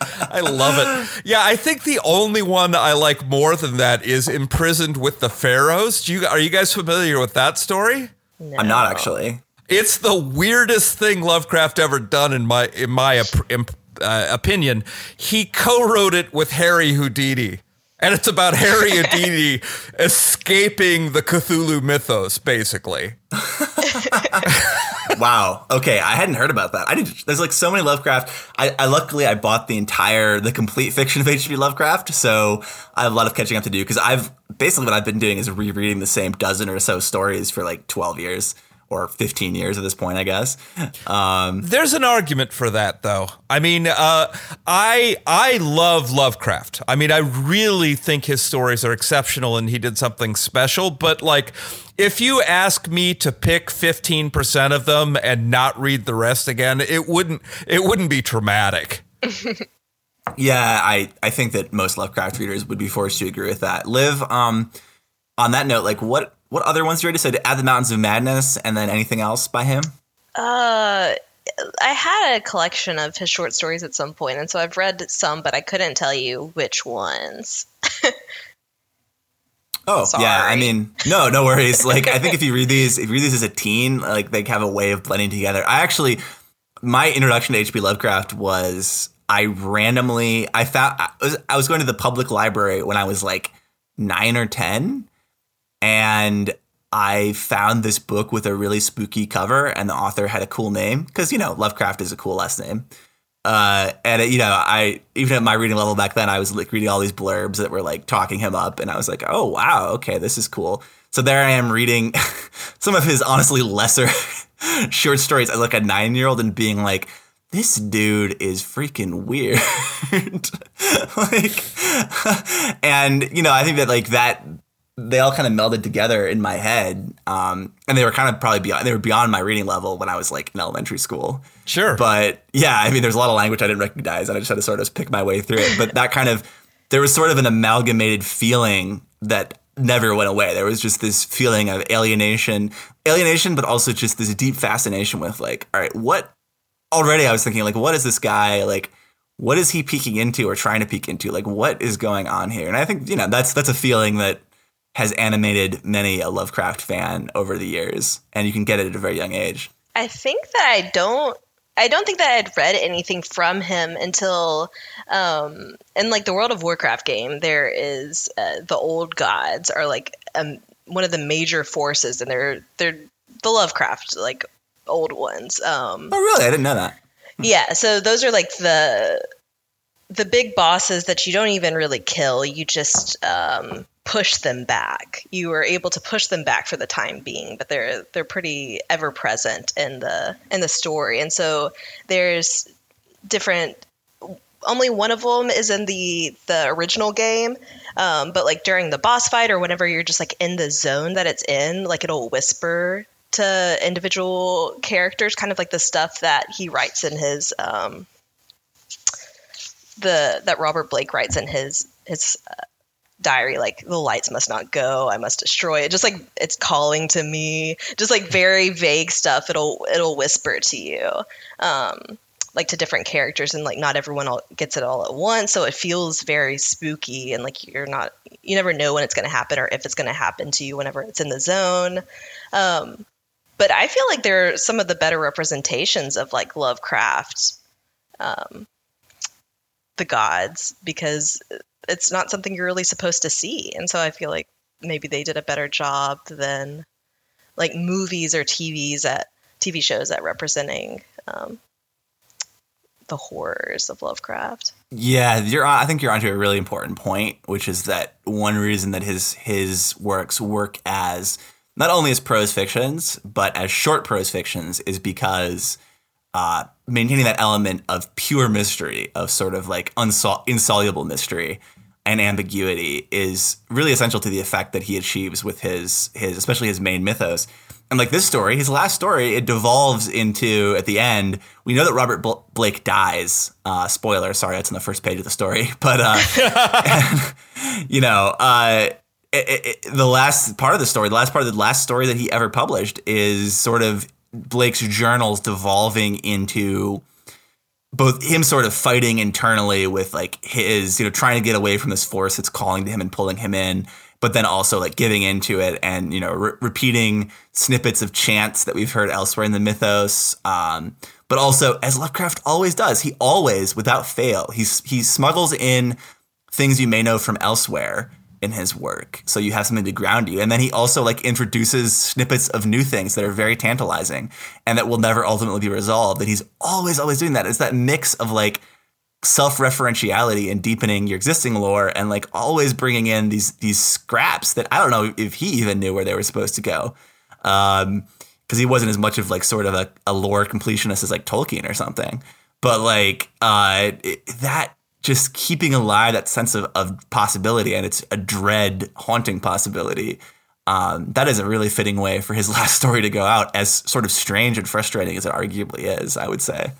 [0.30, 1.22] I love it.
[1.24, 5.28] Yeah, I think the only one I like more than that is Imprisoned with the
[5.28, 6.04] Pharaohs.
[6.04, 8.10] Do you are you guys familiar with that story?
[8.38, 8.56] No.
[8.58, 9.40] I'm not actually.
[9.68, 14.84] It's the weirdest thing Lovecraft ever done in my in my op- imp- uh, opinion.
[15.16, 17.60] He co-wrote it with Harry Houdini.
[18.00, 19.60] And it's about Harry Houdini
[19.98, 23.14] escaping the Cthulhu mythos, basically.
[25.18, 25.66] Wow.
[25.70, 26.88] Okay, I hadn't heard about that.
[26.88, 27.26] I didn't.
[27.26, 28.52] There's like so many Lovecraft.
[28.58, 31.56] I, I luckily I bought the entire the complete fiction of H.P.
[31.56, 32.62] Lovecraft, so
[32.94, 35.18] I have a lot of catching up to do because I've basically what I've been
[35.18, 38.54] doing is rereading the same dozen or so stories for like 12 years
[38.90, 40.56] or 15 years at this point, I guess.
[41.06, 43.28] Um, There's an argument for that, though.
[43.50, 44.34] I mean, uh,
[44.66, 46.82] I I love Lovecraft.
[46.88, 50.90] I mean, I really think his stories are exceptional, and he did something special.
[50.90, 51.52] But like,
[51.98, 56.80] if you ask me to pick 15% of them and not read the rest again,
[56.80, 59.02] it wouldn't it wouldn't be traumatic.
[60.36, 63.86] yeah, I I think that most Lovecraft readers would be forced to agree with that.
[63.86, 64.70] Liv, um,
[65.36, 67.36] on that note, like what what other ones do you already said?
[67.44, 69.82] At the Mountains of Madness, and then anything else by him?
[70.34, 71.14] Uh,
[71.80, 75.10] I had a collection of his short stories at some point, and so I've read
[75.10, 77.66] some, but I couldn't tell you which ones.
[79.90, 81.82] Oh yeah, I mean, no, no worries.
[81.82, 84.30] Like I think if you read these, if you read these as a teen, like
[84.30, 85.64] they have a way of blending together.
[85.66, 86.18] I actually,
[86.82, 87.80] my introduction to H.P.
[87.80, 92.82] Lovecraft was I randomly I found I was I was going to the public library
[92.82, 93.50] when I was like
[93.96, 95.08] nine or ten,
[95.82, 96.54] and
[96.92, 100.70] I found this book with a really spooky cover, and the author had a cool
[100.70, 102.86] name because you know Lovecraft is a cool last name.
[103.44, 106.54] Uh, and it, you know, I even at my reading level back then, I was
[106.54, 109.22] like reading all these blurbs that were like talking him up, and I was like,
[109.26, 110.82] oh wow, okay, this is cool.
[111.10, 112.12] So there I am reading
[112.78, 114.08] some of his honestly lesser
[114.90, 117.08] short stories as like a nine year old and being like,
[117.50, 119.58] this dude is freaking weird.
[121.16, 124.42] like, and you know, I think that like that
[124.98, 127.14] they all kind of melded together in my head.
[127.28, 130.08] Um, and they were kind of probably beyond they were beyond my reading level when
[130.08, 131.40] I was like in elementary school.
[131.66, 131.96] Sure.
[131.96, 134.48] But yeah, I mean, there's a lot of language I didn't recognize, and I just
[134.48, 135.78] had to sort of pick my way through it.
[135.78, 136.42] But that kind of,
[136.90, 140.52] there was sort of an amalgamated feeling that never went away.
[140.54, 142.72] There was just this feeling of alienation,
[143.06, 146.32] alienation, but also just this deep fascination with like, all right, what?
[146.92, 148.90] Already, I was thinking like, what is this guy like?
[149.36, 151.30] What is he peeking into or trying to peek into?
[151.30, 152.66] Like, what is going on here?
[152.66, 154.40] And I think you know that's that's a feeling that
[154.98, 158.96] has animated many a Lovecraft fan over the years, and you can get it at
[158.96, 159.70] a very young age.
[159.94, 161.38] I think that I don't.
[161.76, 164.72] I don't think that I'd read anything from him until,
[165.08, 169.86] um, in like the World of Warcraft game, there is uh, the old gods are
[169.86, 172.98] like um, one of the major forces, and they're they're
[173.44, 174.44] the Lovecraft like
[174.88, 175.60] old ones.
[175.60, 176.44] Um, Oh, really?
[176.44, 176.98] I didn't know that.
[177.40, 179.24] yeah, so those are like the
[180.10, 182.44] the big bosses that you don't even really kill.
[182.44, 185.22] You just um, push them back.
[185.30, 188.80] You are able to push them back for the time being, but they're they're pretty
[188.88, 191.20] ever present in the in the story.
[191.20, 191.72] And so
[192.08, 192.66] there's
[193.26, 193.76] different.
[194.66, 197.56] Only one of them is in the the original game,
[197.96, 201.14] um, but like during the boss fight or whenever you're just like in the zone
[201.14, 206.46] that it's in, like it'll whisper to individual characters, kind of like the stuff that
[206.50, 208.06] he writes in his um,
[209.98, 212.54] the that Robert Blake writes in his his uh,
[213.20, 215.90] diary like the lights must not go i must destroy it.
[215.90, 217.76] Just like it's calling to me.
[217.96, 221.10] Just like very vague stuff it'll it'll whisper to you
[221.58, 222.18] um
[222.54, 225.64] like to different characters and like not everyone all gets it all at once so
[225.64, 229.30] it feels very spooky and like you're not you never know when it's going to
[229.30, 231.98] happen or if it's going to happen to you whenever it's in the zone
[232.52, 233.04] um
[233.58, 237.54] but i feel like they're some of the better representations of like lovecraft
[238.18, 238.66] um
[239.96, 241.40] the gods because
[241.88, 243.72] it's not something you're really supposed to see.
[243.74, 244.48] And so I feel like
[244.80, 246.84] maybe they did a better job than
[247.56, 249.28] like movies or TVs at
[249.60, 251.58] TV shows at representing um,
[253.08, 254.72] the horrors of Lovecraft.
[254.90, 255.66] Yeah, you're.
[255.66, 259.34] I think you're onto a really important point, which is that one reason that his
[259.34, 261.38] his works work as
[261.76, 265.78] not only as prose fictions but as short prose fictions is because
[266.34, 271.60] uh, maintaining that element of pure mystery, of sort of like unsol- insoluble mystery
[272.08, 276.68] and ambiguity, is really essential to the effect that he achieves with his his especially
[276.68, 277.46] his main mythos.
[277.90, 281.38] And like this story, his last story, it devolves into at the end.
[281.64, 283.52] We know that Robert Bl- Blake dies.
[283.64, 285.68] Uh, spoiler, sorry, that's on the first page of the story.
[285.80, 286.18] But uh,
[286.86, 287.34] and,
[287.90, 288.90] you know, uh,
[289.32, 292.06] it, it, the last part of the story, the last part of the last story
[292.06, 297.02] that he ever published, is sort of Blake's journals devolving into
[297.92, 301.78] both him sort of fighting internally with like his, you know, trying to get away
[301.78, 303.86] from this force that's calling to him and pulling him in,
[304.20, 308.64] but then also like giving into it and, you know, re- repeating snippets of chants
[308.64, 310.36] that we've heard elsewhere in the mythos.
[310.44, 310.96] Um,
[311.28, 315.96] but also, as Lovecraft always does, he always, without fail, he's, he smuggles in
[316.50, 319.22] things you may know from elsewhere in his work.
[319.26, 320.40] So you have something to ground you.
[320.40, 324.30] And then he also like introduces snippets of new things that are very tantalizing
[324.66, 326.20] and that will never ultimately be resolved.
[326.20, 327.46] And he's always, always doing that.
[327.46, 328.60] It's that mix of like
[329.24, 334.68] self-referentiality and deepening your existing lore and like always bringing in these these scraps that
[334.70, 336.94] I don't know if he even knew where they were supposed to go.
[337.44, 338.04] Um
[338.46, 341.26] because he wasn't as much of like sort of a, a lore completionist as like
[341.26, 342.22] Tolkien or something.
[342.60, 348.04] But like uh it, that just keeping alive that sense of, of possibility and it's
[348.10, 350.18] a dread haunting possibility.
[350.66, 353.70] Um, that is a really fitting way for his last story to go out as
[353.70, 356.72] sort of strange and frustrating as it arguably is i would say.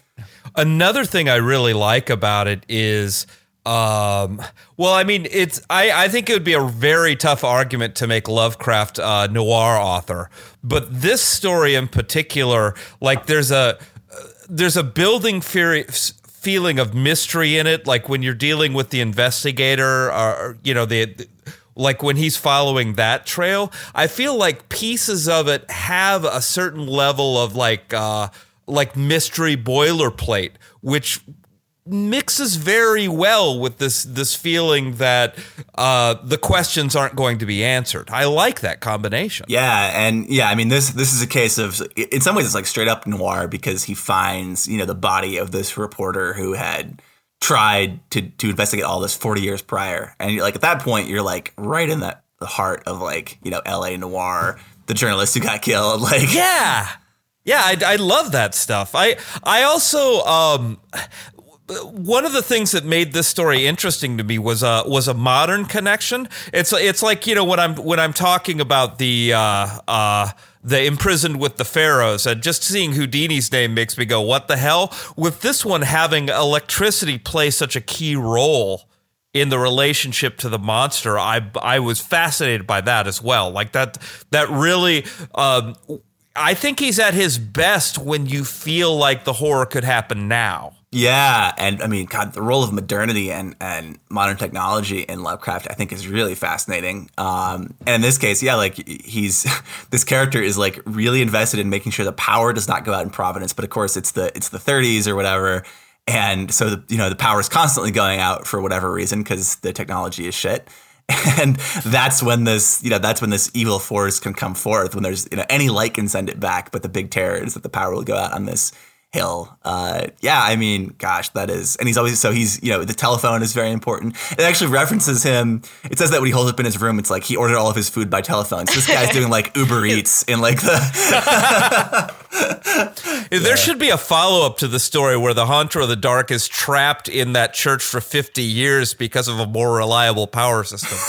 [0.57, 3.27] Another thing i really like about it is
[3.67, 4.41] um,
[4.79, 8.07] well, I mean, it's I, I think it would be a very tough argument to
[8.07, 10.31] make Lovecraft uh, noir author,
[10.65, 13.79] but this story in particular, like there's a
[14.49, 15.85] there's a building theory,
[16.41, 20.87] feeling of mystery in it, like when you're dealing with the investigator, or you know
[20.87, 21.27] the
[21.75, 23.73] like when he's following that trail.
[23.95, 28.29] I feel like pieces of it have a certain level of like uh,
[28.67, 31.21] like mystery boilerplate, which
[31.89, 35.37] mixes very well with this this feeling that
[35.75, 38.11] uh, the questions aren't going to be answered.
[38.11, 39.47] I like that combination.
[39.49, 42.55] Yeah, and yeah, I mean this this is a case of in some ways it's
[42.55, 46.55] like straight up noir because he finds you know the body of this reporter who
[46.55, 47.03] had
[47.41, 51.23] tried to to investigate all this 40 years prior, and like at that point you're
[51.23, 53.97] like right in the, the heart of like you know L.A.
[53.97, 56.01] noir, the journalist who got killed.
[56.09, 56.89] Like yeah.
[57.45, 58.95] Yeah, I, I love that stuff.
[58.95, 60.79] I I also um,
[61.69, 65.15] one of the things that made this story interesting to me was a was a
[65.15, 66.29] modern connection.
[66.53, 70.31] It's it's like you know when I'm when I'm talking about the uh, uh,
[70.65, 74.57] the imprisoned with the pharaohs and just seeing Houdini's name makes me go what the
[74.57, 74.95] hell.
[75.17, 78.89] With this one having electricity play such a key role
[79.35, 83.51] in the relationship to the monster, I I was fascinated by that as well.
[83.51, 83.99] Like that
[84.31, 85.05] that really.
[85.35, 85.77] Um,
[86.41, 90.78] I think he's at his best when you feel like the horror could happen now.
[90.91, 95.67] Yeah, and I mean, God, the role of modernity and and modern technology in Lovecraft,
[95.71, 97.11] I think, is really fascinating.
[97.19, 99.47] Um, and in this case, yeah, like he's
[99.91, 103.03] this character is like really invested in making sure the power does not go out
[103.03, 103.53] in Providence.
[103.53, 105.63] But of course, it's the it's the 30s or whatever,
[106.07, 109.57] and so the you know the power is constantly going out for whatever reason because
[109.57, 110.69] the technology is shit.
[111.41, 114.95] And that's when this, you know, that's when this evil force can come forth.
[114.95, 117.55] When there's, you know, any light can send it back, but the big terror is
[117.55, 118.73] that the power will go out on this
[119.13, 119.57] Hill.
[119.65, 122.93] Uh, yeah, I mean, gosh, that is, and he's always so he's you know the
[122.93, 124.15] telephone is very important.
[124.33, 125.63] It actually references him.
[125.91, 127.71] It says that when he holds up in his room, it's like he ordered all
[127.71, 128.67] of his food by telephone.
[128.67, 132.15] So this guy's doing like Uber Eats in like the.
[133.31, 136.31] there should be a follow up to the story where the Haunter of the Dark
[136.31, 140.99] is trapped in that church for fifty years because of a more reliable power system.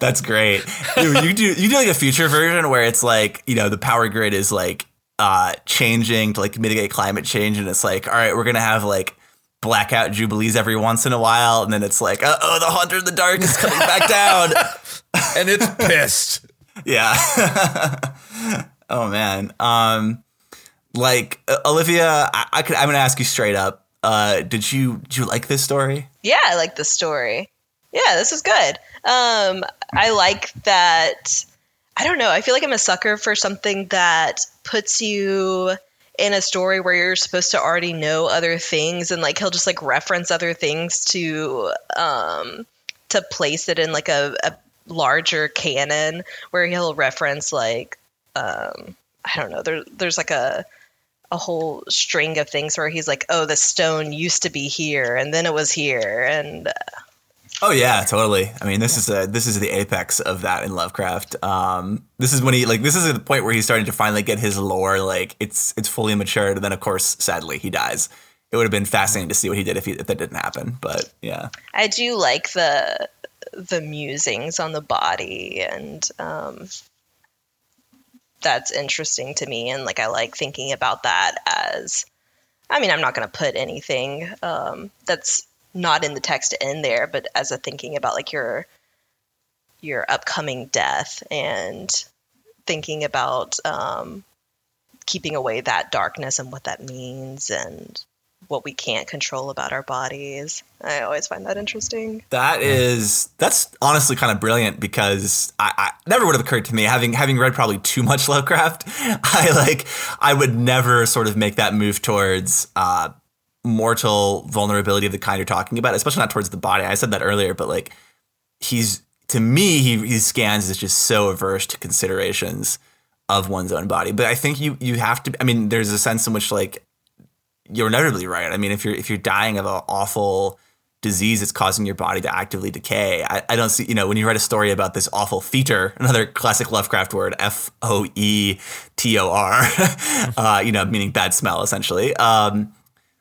[0.00, 0.66] That's great.
[0.96, 3.78] Dude, you do you do like a future version where it's like you know the
[3.78, 4.84] power grid is like
[5.18, 8.84] uh, changing to like mitigate climate change, and it's like, all right, we're gonna have
[8.84, 9.16] like
[9.60, 12.98] blackout jubilees every once in a while, and then it's like, uh oh, the hunter
[12.98, 14.50] in the dark is coming back down.
[15.36, 16.46] and it's pissed.
[16.84, 17.14] Yeah.
[18.90, 19.52] oh man.
[19.58, 20.22] Um,
[20.94, 22.76] like uh, Olivia, I, I could.
[22.76, 23.86] I'm gonna ask you straight up.
[24.02, 26.08] Uh, did you did you like this story?
[26.22, 27.50] Yeah, I like the story.
[27.92, 28.78] Yeah, this is good.
[29.04, 31.44] Um, I like that.
[31.96, 32.30] I don't know.
[32.30, 35.76] I feel like I'm a sucker for something that puts you
[36.18, 39.66] in a story where you're supposed to already know other things, and like he'll just
[39.66, 42.66] like reference other things to um
[43.10, 44.54] to place it in like a, a
[44.86, 47.98] larger canon where he'll reference like
[48.36, 49.62] um I don't know.
[49.62, 50.64] There, there's like a
[51.30, 55.14] a whole string of things where he's like, "Oh, the stone used to be here,
[55.16, 56.72] and then it was here," and uh,
[57.62, 58.50] Oh yeah, totally.
[58.60, 61.42] I mean, this is a this is the apex of that in Lovecraft.
[61.42, 64.22] Um, this is when he like this is the point where he's starting to finally
[64.22, 66.56] get his lore like it's it's fully matured.
[66.56, 68.08] And then of course, sadly, he dies.
[68.50, 70.36] It would have been fascinating to see what he did if, he, if that didn't
[70.36, 70.78] happen.
[70.80, 73.08] But yeah, I do like the
[73.52, 76.68] the musings on the body and um,
[78.40, 82.04] that's interesting to me and like i like thinking about that as
[82.70, 86.82] i mean i'm not going to put anything um, that's not in the text in
[86.82, 88.66] there but as a thinking about like your
[89.80, 92.04] your upcoming death and
[92.66, 94.24] thinking about um,
[95.06, 98.04] keeping away that darkness and what that means and
[98.46, 100.62] what we can't control about our bodies.
[100.80, 102.22] I always find that interesting.
[102.30, 106.74] That is that's honestly kind of brilliant because I, I never would have occurred to
[106.74, 108.84] me having having read probably too much Lovecraft.
[108.86, 109.86] I like
[110.20, 113.10] I would never sort of make that move towards uh,
[113.68, 116.84] mortal vulnerability of the kind you're talking about, especially not towards the body.
[116.84, 117.92] I said that earlier, but like
[118.60, 122.78] he's to me he he scans is just so averse to considerations
[123.28, 124.12] of one's own body.
[124.12, 125.32] But I think you you have to.
[125.40, 126.84] I mean, there's a sense in which like
[127.70, 128.50] you're inevitably right.
[128.50, 130.58] I mean, if you're if you're dying of an awful
[131.00, 133.84] disease that's causing your body to actively decay, I, I don't see.
[133.84, 137.34] You know, when you write a story about this awful fetor, another classic Lovecraft word,
[137.38, 138.58] F O E
[138.96, 139.60] T O R,
[140.36, 142.16] uh, you know, meaning bad smell, essentially.
[142.16, 142.72] Um,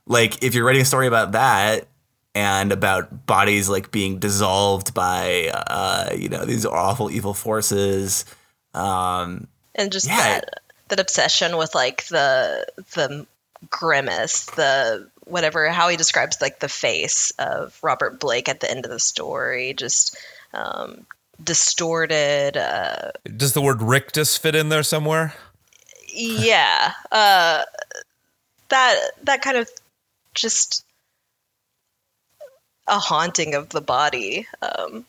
[0.08, 1.88] like if you're writing a story about that
[2.34, 8.26] and about bodies like being dissolved by uh, you know these awful evil forces
[8.74, 10.18] um, and just yeah.
[10.18, 13.26] that that obsession with like the the
[13.70, 18.86] grimace, the whatever how he describes like the face of Robert Blake at the end
[18.86, 20.18] of the story, just
[20.54, 21.06] um,
[21.44, 22.58] distorted.
[22.58, 25.34] Uh, Does the word rictus fit in there somewhere?
[26.14, 27.64] Yeah, uh,
[28.70, 29.70] that that kind of
[30.38, 30.86] just
[32.88, 34.48] a haunting of the body.
[34.62, 35.06] Um,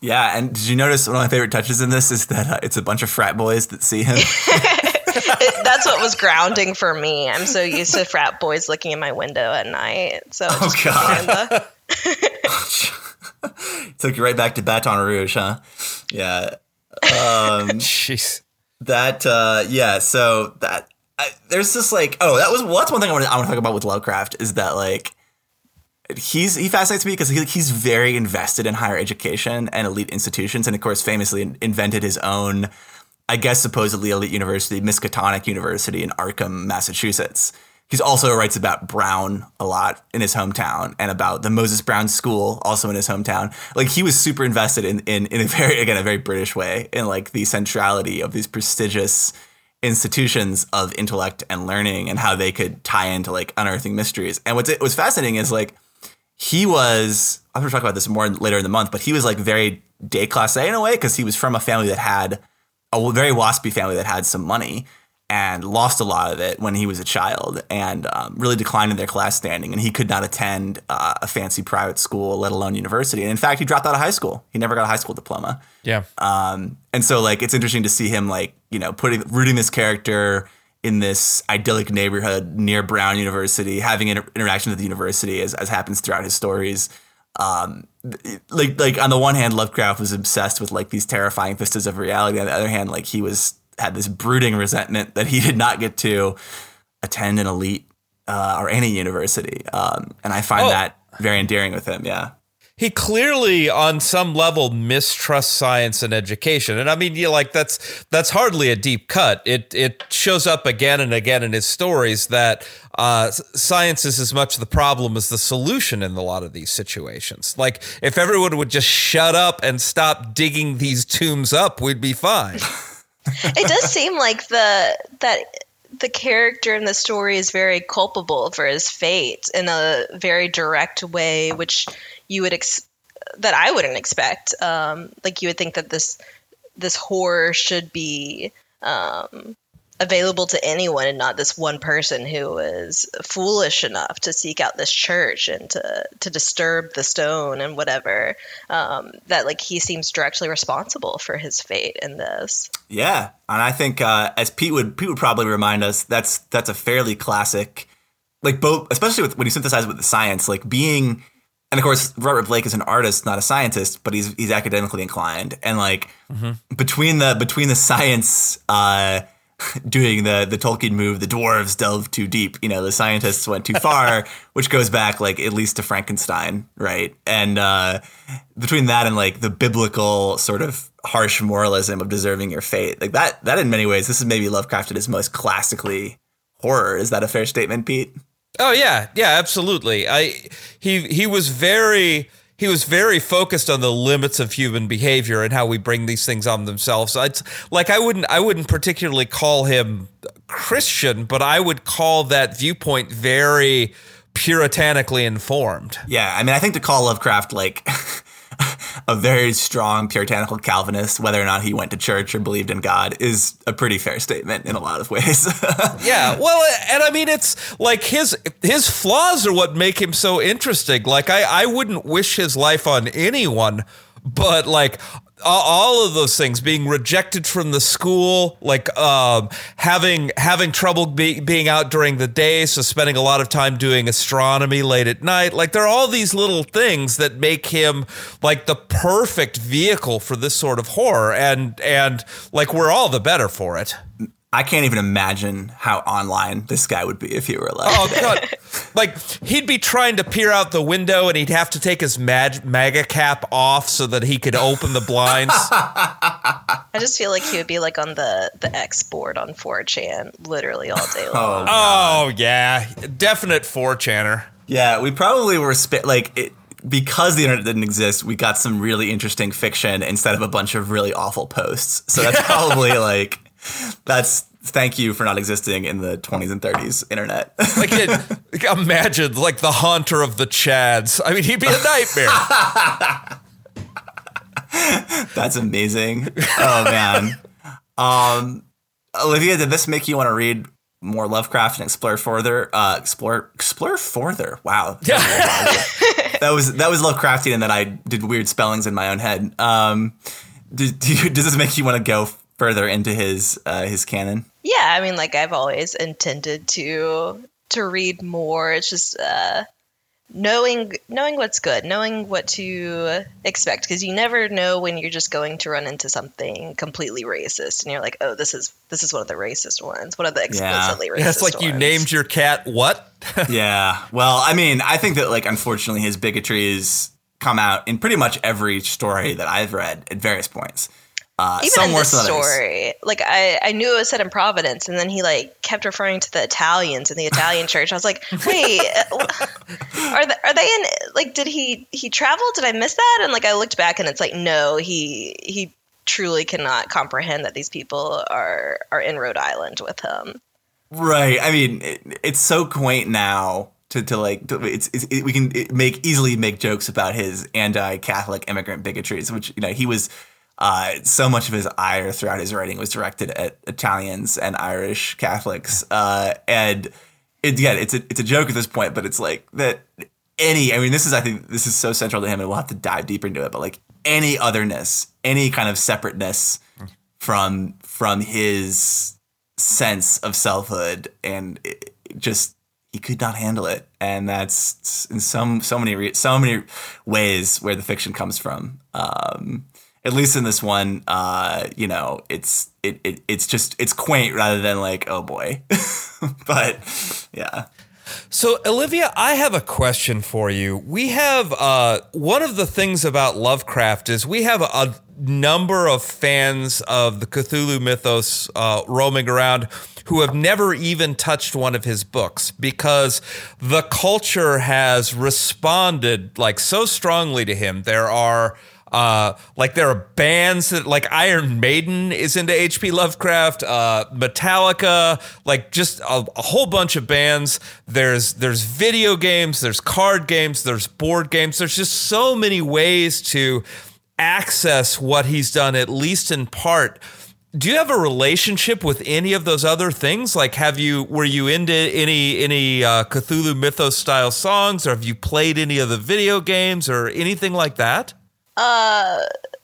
[0.00, 2.60] yeah, and did you notice one of my favorite touches in this is that uh,
[2.62, 4.16] it's a bunch of frat boys that see him.
[4.18, 7.28] it, that's what was grounding for me.
[7.28, 10.32] I'm so used to frat boys looking in my window at night.
[10.32, 11.66] So oh god,
[13.98, 15.58] took you right back to Baton Rouge, huh?
[16.12, 16.56] Yeah.
[17.00, 18.42] Um, Jeez.
[18.80, 20.00] That uh, yeah.
[20.00, 20.88] So that
[21.48, 23.46] There's just like oh that was well, that's one thing I want to I want
[23.46, 25.12] to talk about with Lovecraft is that like
[26.16, 30.66] he's he fascinates me because he, he's very invested in higher education and elite institutions,
[30.66, 32.68] and of course, famously invented his own
[33.28, 37.52] I guess supposedly elite university, Miskatonic University in Arkham, Massachusetts.
[37.90, 42.08] He also writes about Brown a lot in his hometown and about the Moses Brown
[42.08, 43.54] School also in his hometown.
[43.74, 46.88] Like he was super invested in in, in a very again a very British way
[46.92, 49.32] in like the centrality of these prestigious
[49.82, 54.40] institutions of intellect and learning and how they could tie into like unearthing mysteries.
[54.44, 55.74] And what's what's fascinating is like
[56.36, 59.24] he was I'm gonna talk about this more later in the month, but he was
[59.24, 62.40] like very déclassé in a way because he was from a family that had
[62.92, 64.86] a very waspy family that had some money
[65.30, 68.90] and lost a lot of it when he was a child and um, really declined
[68.90, 69.72] in their class standing.
[69.72, 73.22] And he could not attend uh, a fancy private school, let alone university.
[73.22, 74.44] And in fact, he dropped out of high school.
[74.50, 75.60] He never got a high school diploma.
[75.82, 76.04] Yeah.
[76.16, 79.68] Um, and so, like, it's interesting to see him, like, you know, putting rooting this
[79.68, 80.48] character
[80.82, 85.68] in this idyllic neighborhood near Brown University, having inter- interaction with the university as, as
[85.68, 86.88] happens throughout his stories
[87.38, 87.86] um,
[88.50, 91.98] like like on the one hand, Lovecraft was obsessed with like these terrifying vistas of
[91.98, 92.38] reality.
[92.40, 95.80] On the other hand, like he was had this brooding resentment that he did not
[95.80, 96.36] get to
[97.02, 97.90] attend an elite
[98.26, 100.68] uh, or any university, um, and I find oh.
[100.70, 102.04] that very endearing with him.
[102.04, 102.32] Yeah.
[102.78, 106.78] He clearly on some level mistrusts science and education.
[106.78, 109.42] And i mean you like that's that's hardly a deep cut.
[109.44, 112.66] It it shows up again and again in his stories that
[112.96, 116.70] uh, science is as much the problem as the solution in a lot of these
[116.70, 117.56] situations.
[117.58, 122.12] Like if everyone would just shut up and stop digging these tombs up we'd be
[122.12, 122.60] fine
[123.44, 125.38] it does seem like the that
[126.00, 131.02] the character in the story is very culpable for his fate in a very direct
[131.02, 131.86] way, which
[132.28, 132.86] you would ex-
[133.38, 134.54] that I wouldn't expect.
[134.60, 136.18] Um, like you would think that this
[136.76, 138.52] this horror should be
[138.82, 139.56] um,
[140.00, 144.76] available to anyone and not this one person who was foolish enough to seek out
[144.76, 148.36] this church and to to disturb the stone and whatever
[148.70, 153.72] um, that like he seems directly responsible for his fate in this Yeah, and I
[153.72, 157.88] think uh, as Pete would Pete would probably remind us that's that's a fairly classic,
[158.42, 161.24] like both especially with when you synthesize it with the science, like being,
[161.72, 165.02] and of course Robert Blake is an artist, not a scientist, but he's he's academically
[165.02, 166.08] inclined, and like
[166.76, 168.58] between the between the science.
[168.68, 169.22] Uh,
[169.88, 172.58] doing the the Tolkien move, the dwarves delved too deep.
[172.62, 176.68] You know, the scientists went too far, which goes back like at least to Frankenstein,
[176.76, 177.14] right?
[177.26, 178.00] And uh,
[178.56, 183.12] between that and like the biblical sort of harsh moralism of deserving your fate, like
[183.12, 186.18] that that in many ways, this is maybe Lovecraft at his most classically
[186.60, 186.96] horror.
[186.96, 188.14] Is that a fair statement, Pete?
[188.60, 190.08] Oh yeah, yeah, absolutely.
[190.08, 190.34] I
[190.78, 195.52] he he was very he was very focused on the limits of human behavior and
[195.52, 197.16] how we bring these things on themselves.
[197.16, 200.08] It's like I wouldn't I wouldn't particularly call him
[200.48, 203.94] Christian, but I would call that viewpoint very
[204.34, 205.98] puritanically informed.
[206.08, 207.88] Yeah, I mean, I think to call Lovecraft like
[209.08, 212.80] a very strong puritanical Calvinist, whether or not he went to church or believed in
[212.80, 215.46] God, is a pretty fair statement in a lot of ways.
[216.04, 220.40] yeah, well, and I mean, it's like his his flaws are what make him so
[220.40, 221.04] interesting.
[221.04, 223.84] Like, I I wouldn't wish his life on anyone,
[224.24, 225.00] but like
[225.44, 231.40] all of those things being rejected from the school like um, having having trouble be,
[231.40, 235.22] being out during the day so spending a lot of time doing astronomy late at
[235.22, 235.52] night.
[235.52, 238.06] Like there are all these little things that make him
[238.42, 243.20] like the perfect vehicle for this sort of horror and and like we're all the
[243.20, 243.94] better for it
[244.50, 247.88] I can't even imagine how online this guy would be if he were alive.
[247.90, 248.48] Oh god!
[248.94, 252.18] like he'd be trying to peer out the window, and he'd have to take his
[252.18, 255.52] mag- MAGA cap off so that he could open the blinds.
[255.70, 260.48] I just feel like he would be like on the the X board on 4chan,
[260.48, 261.66] literally all day oh, long.
[261.68, 262.88] oh yeah,
[263.18, 264.44] definite 4chaner.
[264.66, 266.54] Yeah, we probably were sp- like it,
[266.88, 268.24] because the internet didn't exist.
[268.24, 272.10] We got some really interesting fiction instead of a bunch of really awful posts.
[272.10, 273.40] So that's probably like
[274.04, 277.54] that's thank you for not existing in the 20s and 30s internet.
[277.76, 278.08] like, it,
[278.52, 281.20] like, imagine like the haunter of the Chads.
[281.24, 282.28] I mean, he'd be a nightmare.
[285.34, 286.28] That's amazing.
[286.58, 287.38] Oh man.
[287.96, 288.64] Um,
[289.20, 290.66] Olivia, did this make you want to read
[291.00, 292.70] more Lovecraft and explore further?
[292.72, 294.58] Uh, explore, explore further.
[294.64, 294.98] Wow.
[295.06, 295.18] Yeah.
[296.40, 299.54] that was that was Lovecraftian, and then I did weird spellings in my own head.
[299.58, 300.14] Um,
[300.72, 304.04] do, do you, does this make you want to go further into his uh, his
[304.04, 304.44] canon?
[304.62, 308.72] Yeah, I mean, like I've always intended to to read more.
[308.72, 309.64] It's just uh,
[310.32, 315.30] knowing knowing what's good, knowing what to expect, because you never know when you're just
[315.30, 319.12] going to run into something completely racist, and you're like, oh, this is this is
[319.12, 321.12] one of the racist ones, one of the explicitly yeah.
[321.12, 321.24] racist.
[321.24, 321.66] That's like ones.
[321.66, 323.12] you named your cat what?
[323.48, 324.04] yeah.
[324.12, 328.16] Well, I mean, I think that like unfortunately his bigotry has come out in pretty
[328.16, 330.88] much every story that I've read at various points.
[331.38, 334.98] Uh, Even in this story, like I, I knew it was set in Providence, and
[334.98, 337.92] then he like kept referring to the Italians in the Italian church.
[337.92, 340.84] I was like, wait, uh, are they, are they in?
[341.14, 342.44] Like, did he he travel?
[342.56, 343.18] Did I miss that?
[343.22, 345.72] And like I looked back, and it's like, no, he he
[346.06, 350.40] truly cannot comprehend that these people are are in Rhode Island with him.
[350.90, 351.38] Right.
[351.40, 355.32] I mean, it, it's so quaint now to, to like to, it's, it's it, we
[355.32, 360.08] can make easily make jokes about his anti-Catholic immigrant bigotries, which you know he was
[360.58, 365.14] uh, so much of his ire throughout his writing was directed at Italians and Irish
[365.14, 365.84] Catholics.
[365.90, 366.86] Uh, and
[367.42, 369.80] it, it's a, it's a joke at this point, but it's like that
[370.38, 372.56] any, I mean, this is, I think this is so central to him and we'll
[372.56, 376.58] have to dive deeper into it, but like any otherness, any kind of separateness
[377.18, 379.16] from, from his
[379.56, 382.56] sense of selfhood and it, just,
[382.92, 383.86] he could not handle it.
[384.00, 386.64] And that's in some, so many, so many
[387.04, 388.80] ways where the fiction comes from.
[388.94, 389.66] Um,
[390.04, 394.34] at least in this one, uh, you know, it's it, it it's just it's quaint
[394.34, 395.62] rather than like oh boy,
[396.46, 397.66] but yeah.
[398.30, 400.78] So, Olivia, I have a question for you.
[400.78, 406.02] We have uh, one of the things about Lovecraft is we have a number of
[406.02, 409.68] fans of the Cthulhu mythos uh, roaming around
[410.06, 413.20] who have never even touched one of his books because
[413.60, 417.82] the culture has responded like so strongly to him.
[417.82, 418.56] There are
[418.92, 422.90] Uh, like there are bands that like Iron Maiden is into H.P.
[422.90, 427.60] Lovecraft, uh, Metallica, like just a, a whole bunch of bands.
[427.86, 431.58] There's there's video games, there's card games, there's board games.
[431.58, 433.62] There's just so many ways to
[434.18, 436.98] access what he's done, at least in part
[437.56, 440.36] do you have a relationship with any of those other things?
[440.36, 445.04] Like, have you were you into any any uh, Cthulhu Mythos style songs, or have
[445.04, 448.12] you played any of the video games or anything like that?
[448.58, 449.20] Uh,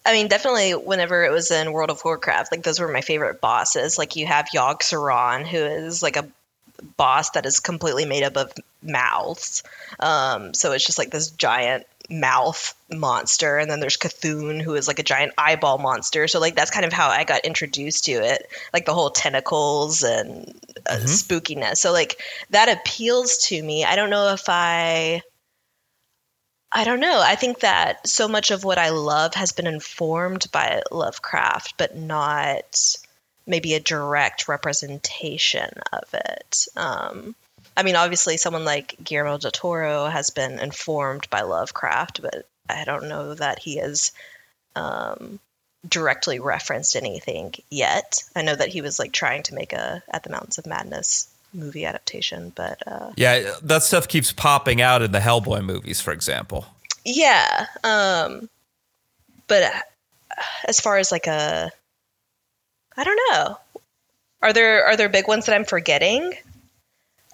[0.07, 0.71] I mean, definitely.
[0.71, 3.99] Whenever it was in World of Warcraft, like those were my favorite bosses.
[3.99, 6.29] Like you have Yogg-Saron, who is like a
[6.97, 9.65] boss that is completely made up of mouths.
[9.99, 14.87] Um, so it's just like this giant mouth monster and then there's Cthulhu who is
[14.87, 18.13] like a giant eyeball monster so like that's kind of how I got introduced to
[18.13, 20.55] it like the whole tentacles and
[20.87, 21.07] uh, mm-hmm.
[21.07, 22.21] spookiness so like
[22.51, 25.23] that appeals to me I don't know if I
[26.73, 30.51] I don't know I think that so much of what I love has been informed
[30.53, 32.97] by Lovecraft but not
[33.47, 37.35] maybe a direct representation of it um
[37.77, 42.85] I mean, obviously, someone like Guillermo del Toro has been informed by Lovecraft, but I
[42.85, 44.13] don't know that he has
[44.77, 45.41] um,
[45.89, 48.23] directly referenced anything yet.
[48.35, 51.29] I know that he was like trying to make a At the Mountains of Madness
[51.55, 56.13] movie adaptation, but uh, yeah, that stuff keeps popping out in the Hellboy movies, for
[56.13, 56.67] example.
[57.05, 58.49] Yeah, um,
[59.47, 59.81] but uh,
[60.67, 61.71] as far as like a,
[62.97, 63.59] I don't know.
[64.43, 66.35] Are there are there big ones that I'm forgetting?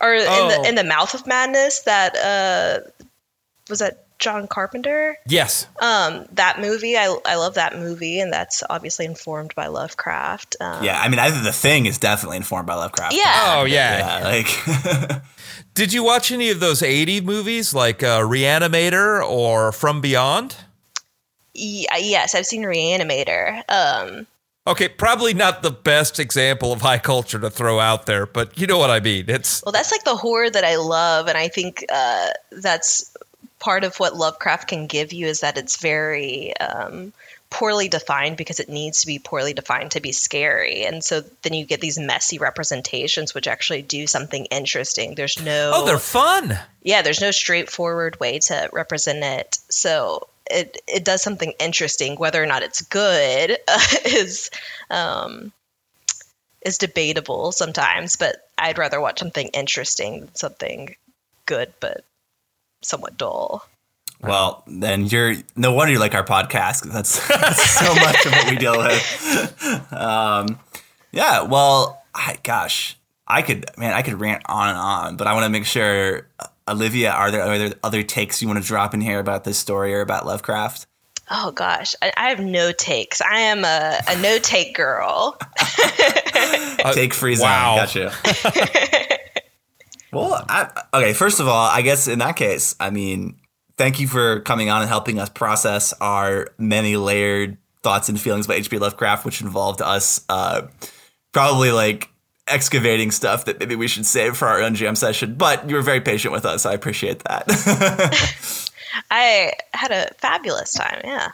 [0.00, 0.68] or in the oh.
[0.68, 2.80] in the mouth of madness that uh
[3.68, 5.16] was that John Carpenter?
[5.26, 5.66] Yes.
[5.80, 10.56] Um, that movie, I, I love that movie, and that's obviously informed by Lovecraft.
[10.60, 13.14] Um, yeah, I mean, either the thing is definitely informed by Lovecraft.
[13.14, 13.56] Yeah.
[13.58, 14.20] Oh yeah.
[14.20, 14.28] Yeah.
[14.28, 15.22] Like.
[15.74, 20.56] Did you watch any of those 80 movies like uh, Reanimator or From Beyond?
[21.54, 23.62] Yeah, yes, I've seen Reanimator.
[23.68, 24.26] Um,
[24.66, 28.66] Okay, probably not the best example of high culture to throw out there, but you
[28.66, 29.24] know what I mean.
[29.26, 33.09] It's well, that's like the horror that I love, and I think uh, that's
[33.60, 37.12] part of what Lovecraft can give you is that it's very um,
[37.50, 41.52] poorly defined because it needs to be poorly defined to be scary, and so then
[41.54, 45.14] you get these messy representations which actually do something interesting.
[45.14, 46.58] There's no oh, they're fun.
[46.82, 49.58] Yeah, there's no straightforward way to represent it.
[49.68, 52.16] So it it does something interesting.
[52.16, 54.50] Whether or not it's good uh, is
[54.90, 55.52] um,
[56.62, 60.96] is debatable sometimes, but I'd rather watch something interesting than something
[61.46, 62.04] good but
[62.82, 63.66] somewhat dull.
[64.22, 66.90] Well, then you're no wonder you like our podcast.
[66.90, 69.56] That's, that's so much of what we deal with.
[69.92, 70.58] Um,
[71.12, 71.42] yeah.
[71.42, 75.44] Well, I, gosh, I could man, I could rant on and on, but I want
[75.44, 76.26] to make sure
[76.66, 79.58] Olivia, are there, are there other takes you want to drop in here about this
[79.58, 80.86] story or about Lovecraft?
[81.30, 83.20] Oh gosh, I, I have no takes.
[83.20, 85.38] I am a, a no take girl.
[86.92, 87.44] take free zone.
[87.44, 87.76] Wow.
[87.76, 89.18] Gotcha.
[90.12, 91.12] Well, I, okay.
[91.12, 93.38] First of all, I guess in that case, I mean,
[93.76, 98.46] thank you for coming on and helping us process our many layered thoughts and feelings
[98.46, 98.78] about H.P.
[98.78, 100.66] Lovecraft, which involved us uh,
[101.32, 102.10] probably like
[102.46, 105.34] excavating stuff that maybe we should save for our own jam session.
[105.34, 106.66] But you were very patient with us.
[106.66, 107.46] I appreciate that.
[109.10, 111.00] I had a fabulous time.
[111.04, 111.30] Yeah.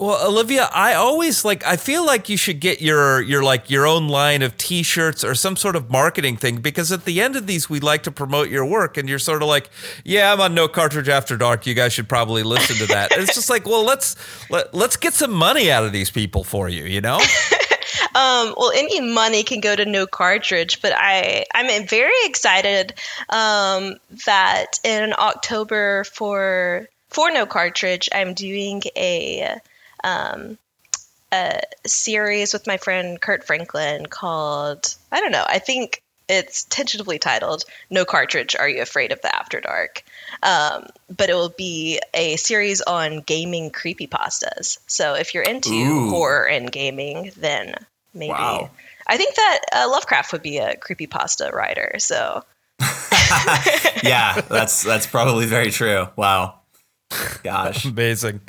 [0.00, 3.86] Well, Olivia, I always like I feel like you should get your your like your
[3.86, 7.46] own line of t-shirts or some sort of marketing thing because at the end of
[7.46, 9.68] these we like to promote your work and you're sort of like,
[10.02, 11.66] "Yeah, I'm on No Cartridge After Dark.
[11.66, 14.16] You guys should probably listen to that." it's just like, "Well, let's
[14.48, 17.18] let, let's get some money out of these people for you, you know?"
[18.14, 22.94] um, well, any money can go to No Cartridge, but I I'm very excited
[23.28, 29.60] um, that in October for for No Cartridge, I'm doing a
[30.04, 30.58] um,
[31.32, 35.44] a series with my friend Kurt Franklin called I don't know.
[35.46, 38.56] I think it's tentatively titled "No Cartridge.
[38.56, 40.02] Are You Afraid of the After Dark?"
[40.42, 44.78] Um, but it will be a series on gaming creepypastas.
[44.86, 46.10] So if you're into Ooh.
[46.10, 47.74] horror and gaming, then
[48.14, 48.30] maybe.
[48.30, 48.70] Wow.
[49.06, 51.96] I think that uh, Lovecraft would be a creepypasta writer.
[51.98, 52.44] So.
[54.02, 56.08] yeah, that's that's probably very true.
[56.16, 56.60] Wow.
[57.42, 57.84] Gosh.
[57.84, 58.40] Amazing.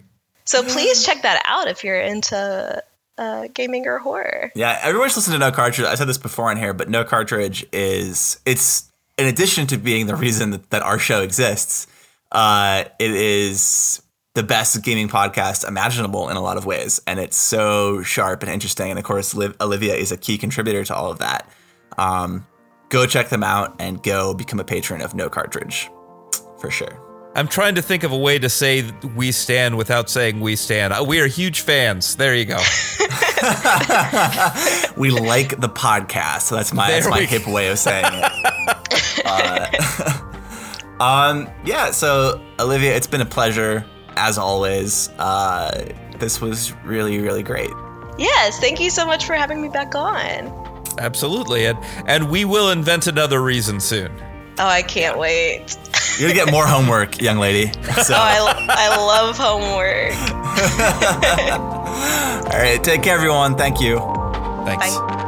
[0.45, 2.83] So please check that out if you're into
[3.17, 4.51] uh, gaming or horror.
[4.55, 5.87] Yeah, everyone's listening to No Cartridge.
[5.87, 10.07] I said this before on here, but No Cartridge is it's in addition to being
[10.07, 11.87] the reason that, that our show exists.
[12.31, 14.01] Uh, it is
[14.33, 17.01] the best gaming podcast imaginable in a lot of ways.
[17.05, 18.89] And it's so sharp and interesting.
[18.89, 21.49] And of course, Liv- Olivia is a key contributor to all of that.
[21.97, 22.47] Um,
[22.89, 25.89] go check them out and go become a patron of No Cartridge
[26.59, 27.10] for sure.
[27.33, 30.91] I'm trying to think of a way to say we stand without saying we stand.
[30.93, 32.15] Uh, We are huge fans.
[32.17, 32.57] There you go.
[34.97, 38.05] We like the podcast, so that's my There that's my we hip way of saying
[38.05, 39.25] it.
[39.25, 41.91] uh, um, yeah.
[41.91, 43.85] So Olivia, it's been a pleasure
[44.17, 45.09] as always.
[45.17, 47.71] Uh, this was really really great.
[48.19, 50.51] Yes, thank you so much for having me back on.
[50.99, 51.65] Absolutely.
[51.65, 54.11] And and we will invent another reason soon.
[54.61, 55.75] Oh, I can't wait.
[56.19, 57.71] You're gonna get more homework, young lady.
[58.03, 60.13] So, Oh, I, I love homework.
[62.53, 63.57] all right, take care, everyone.
[63.57, 63.97] Thank you.
[64.65, 64.95] Thanks.
[64.95, 65.27] Bye.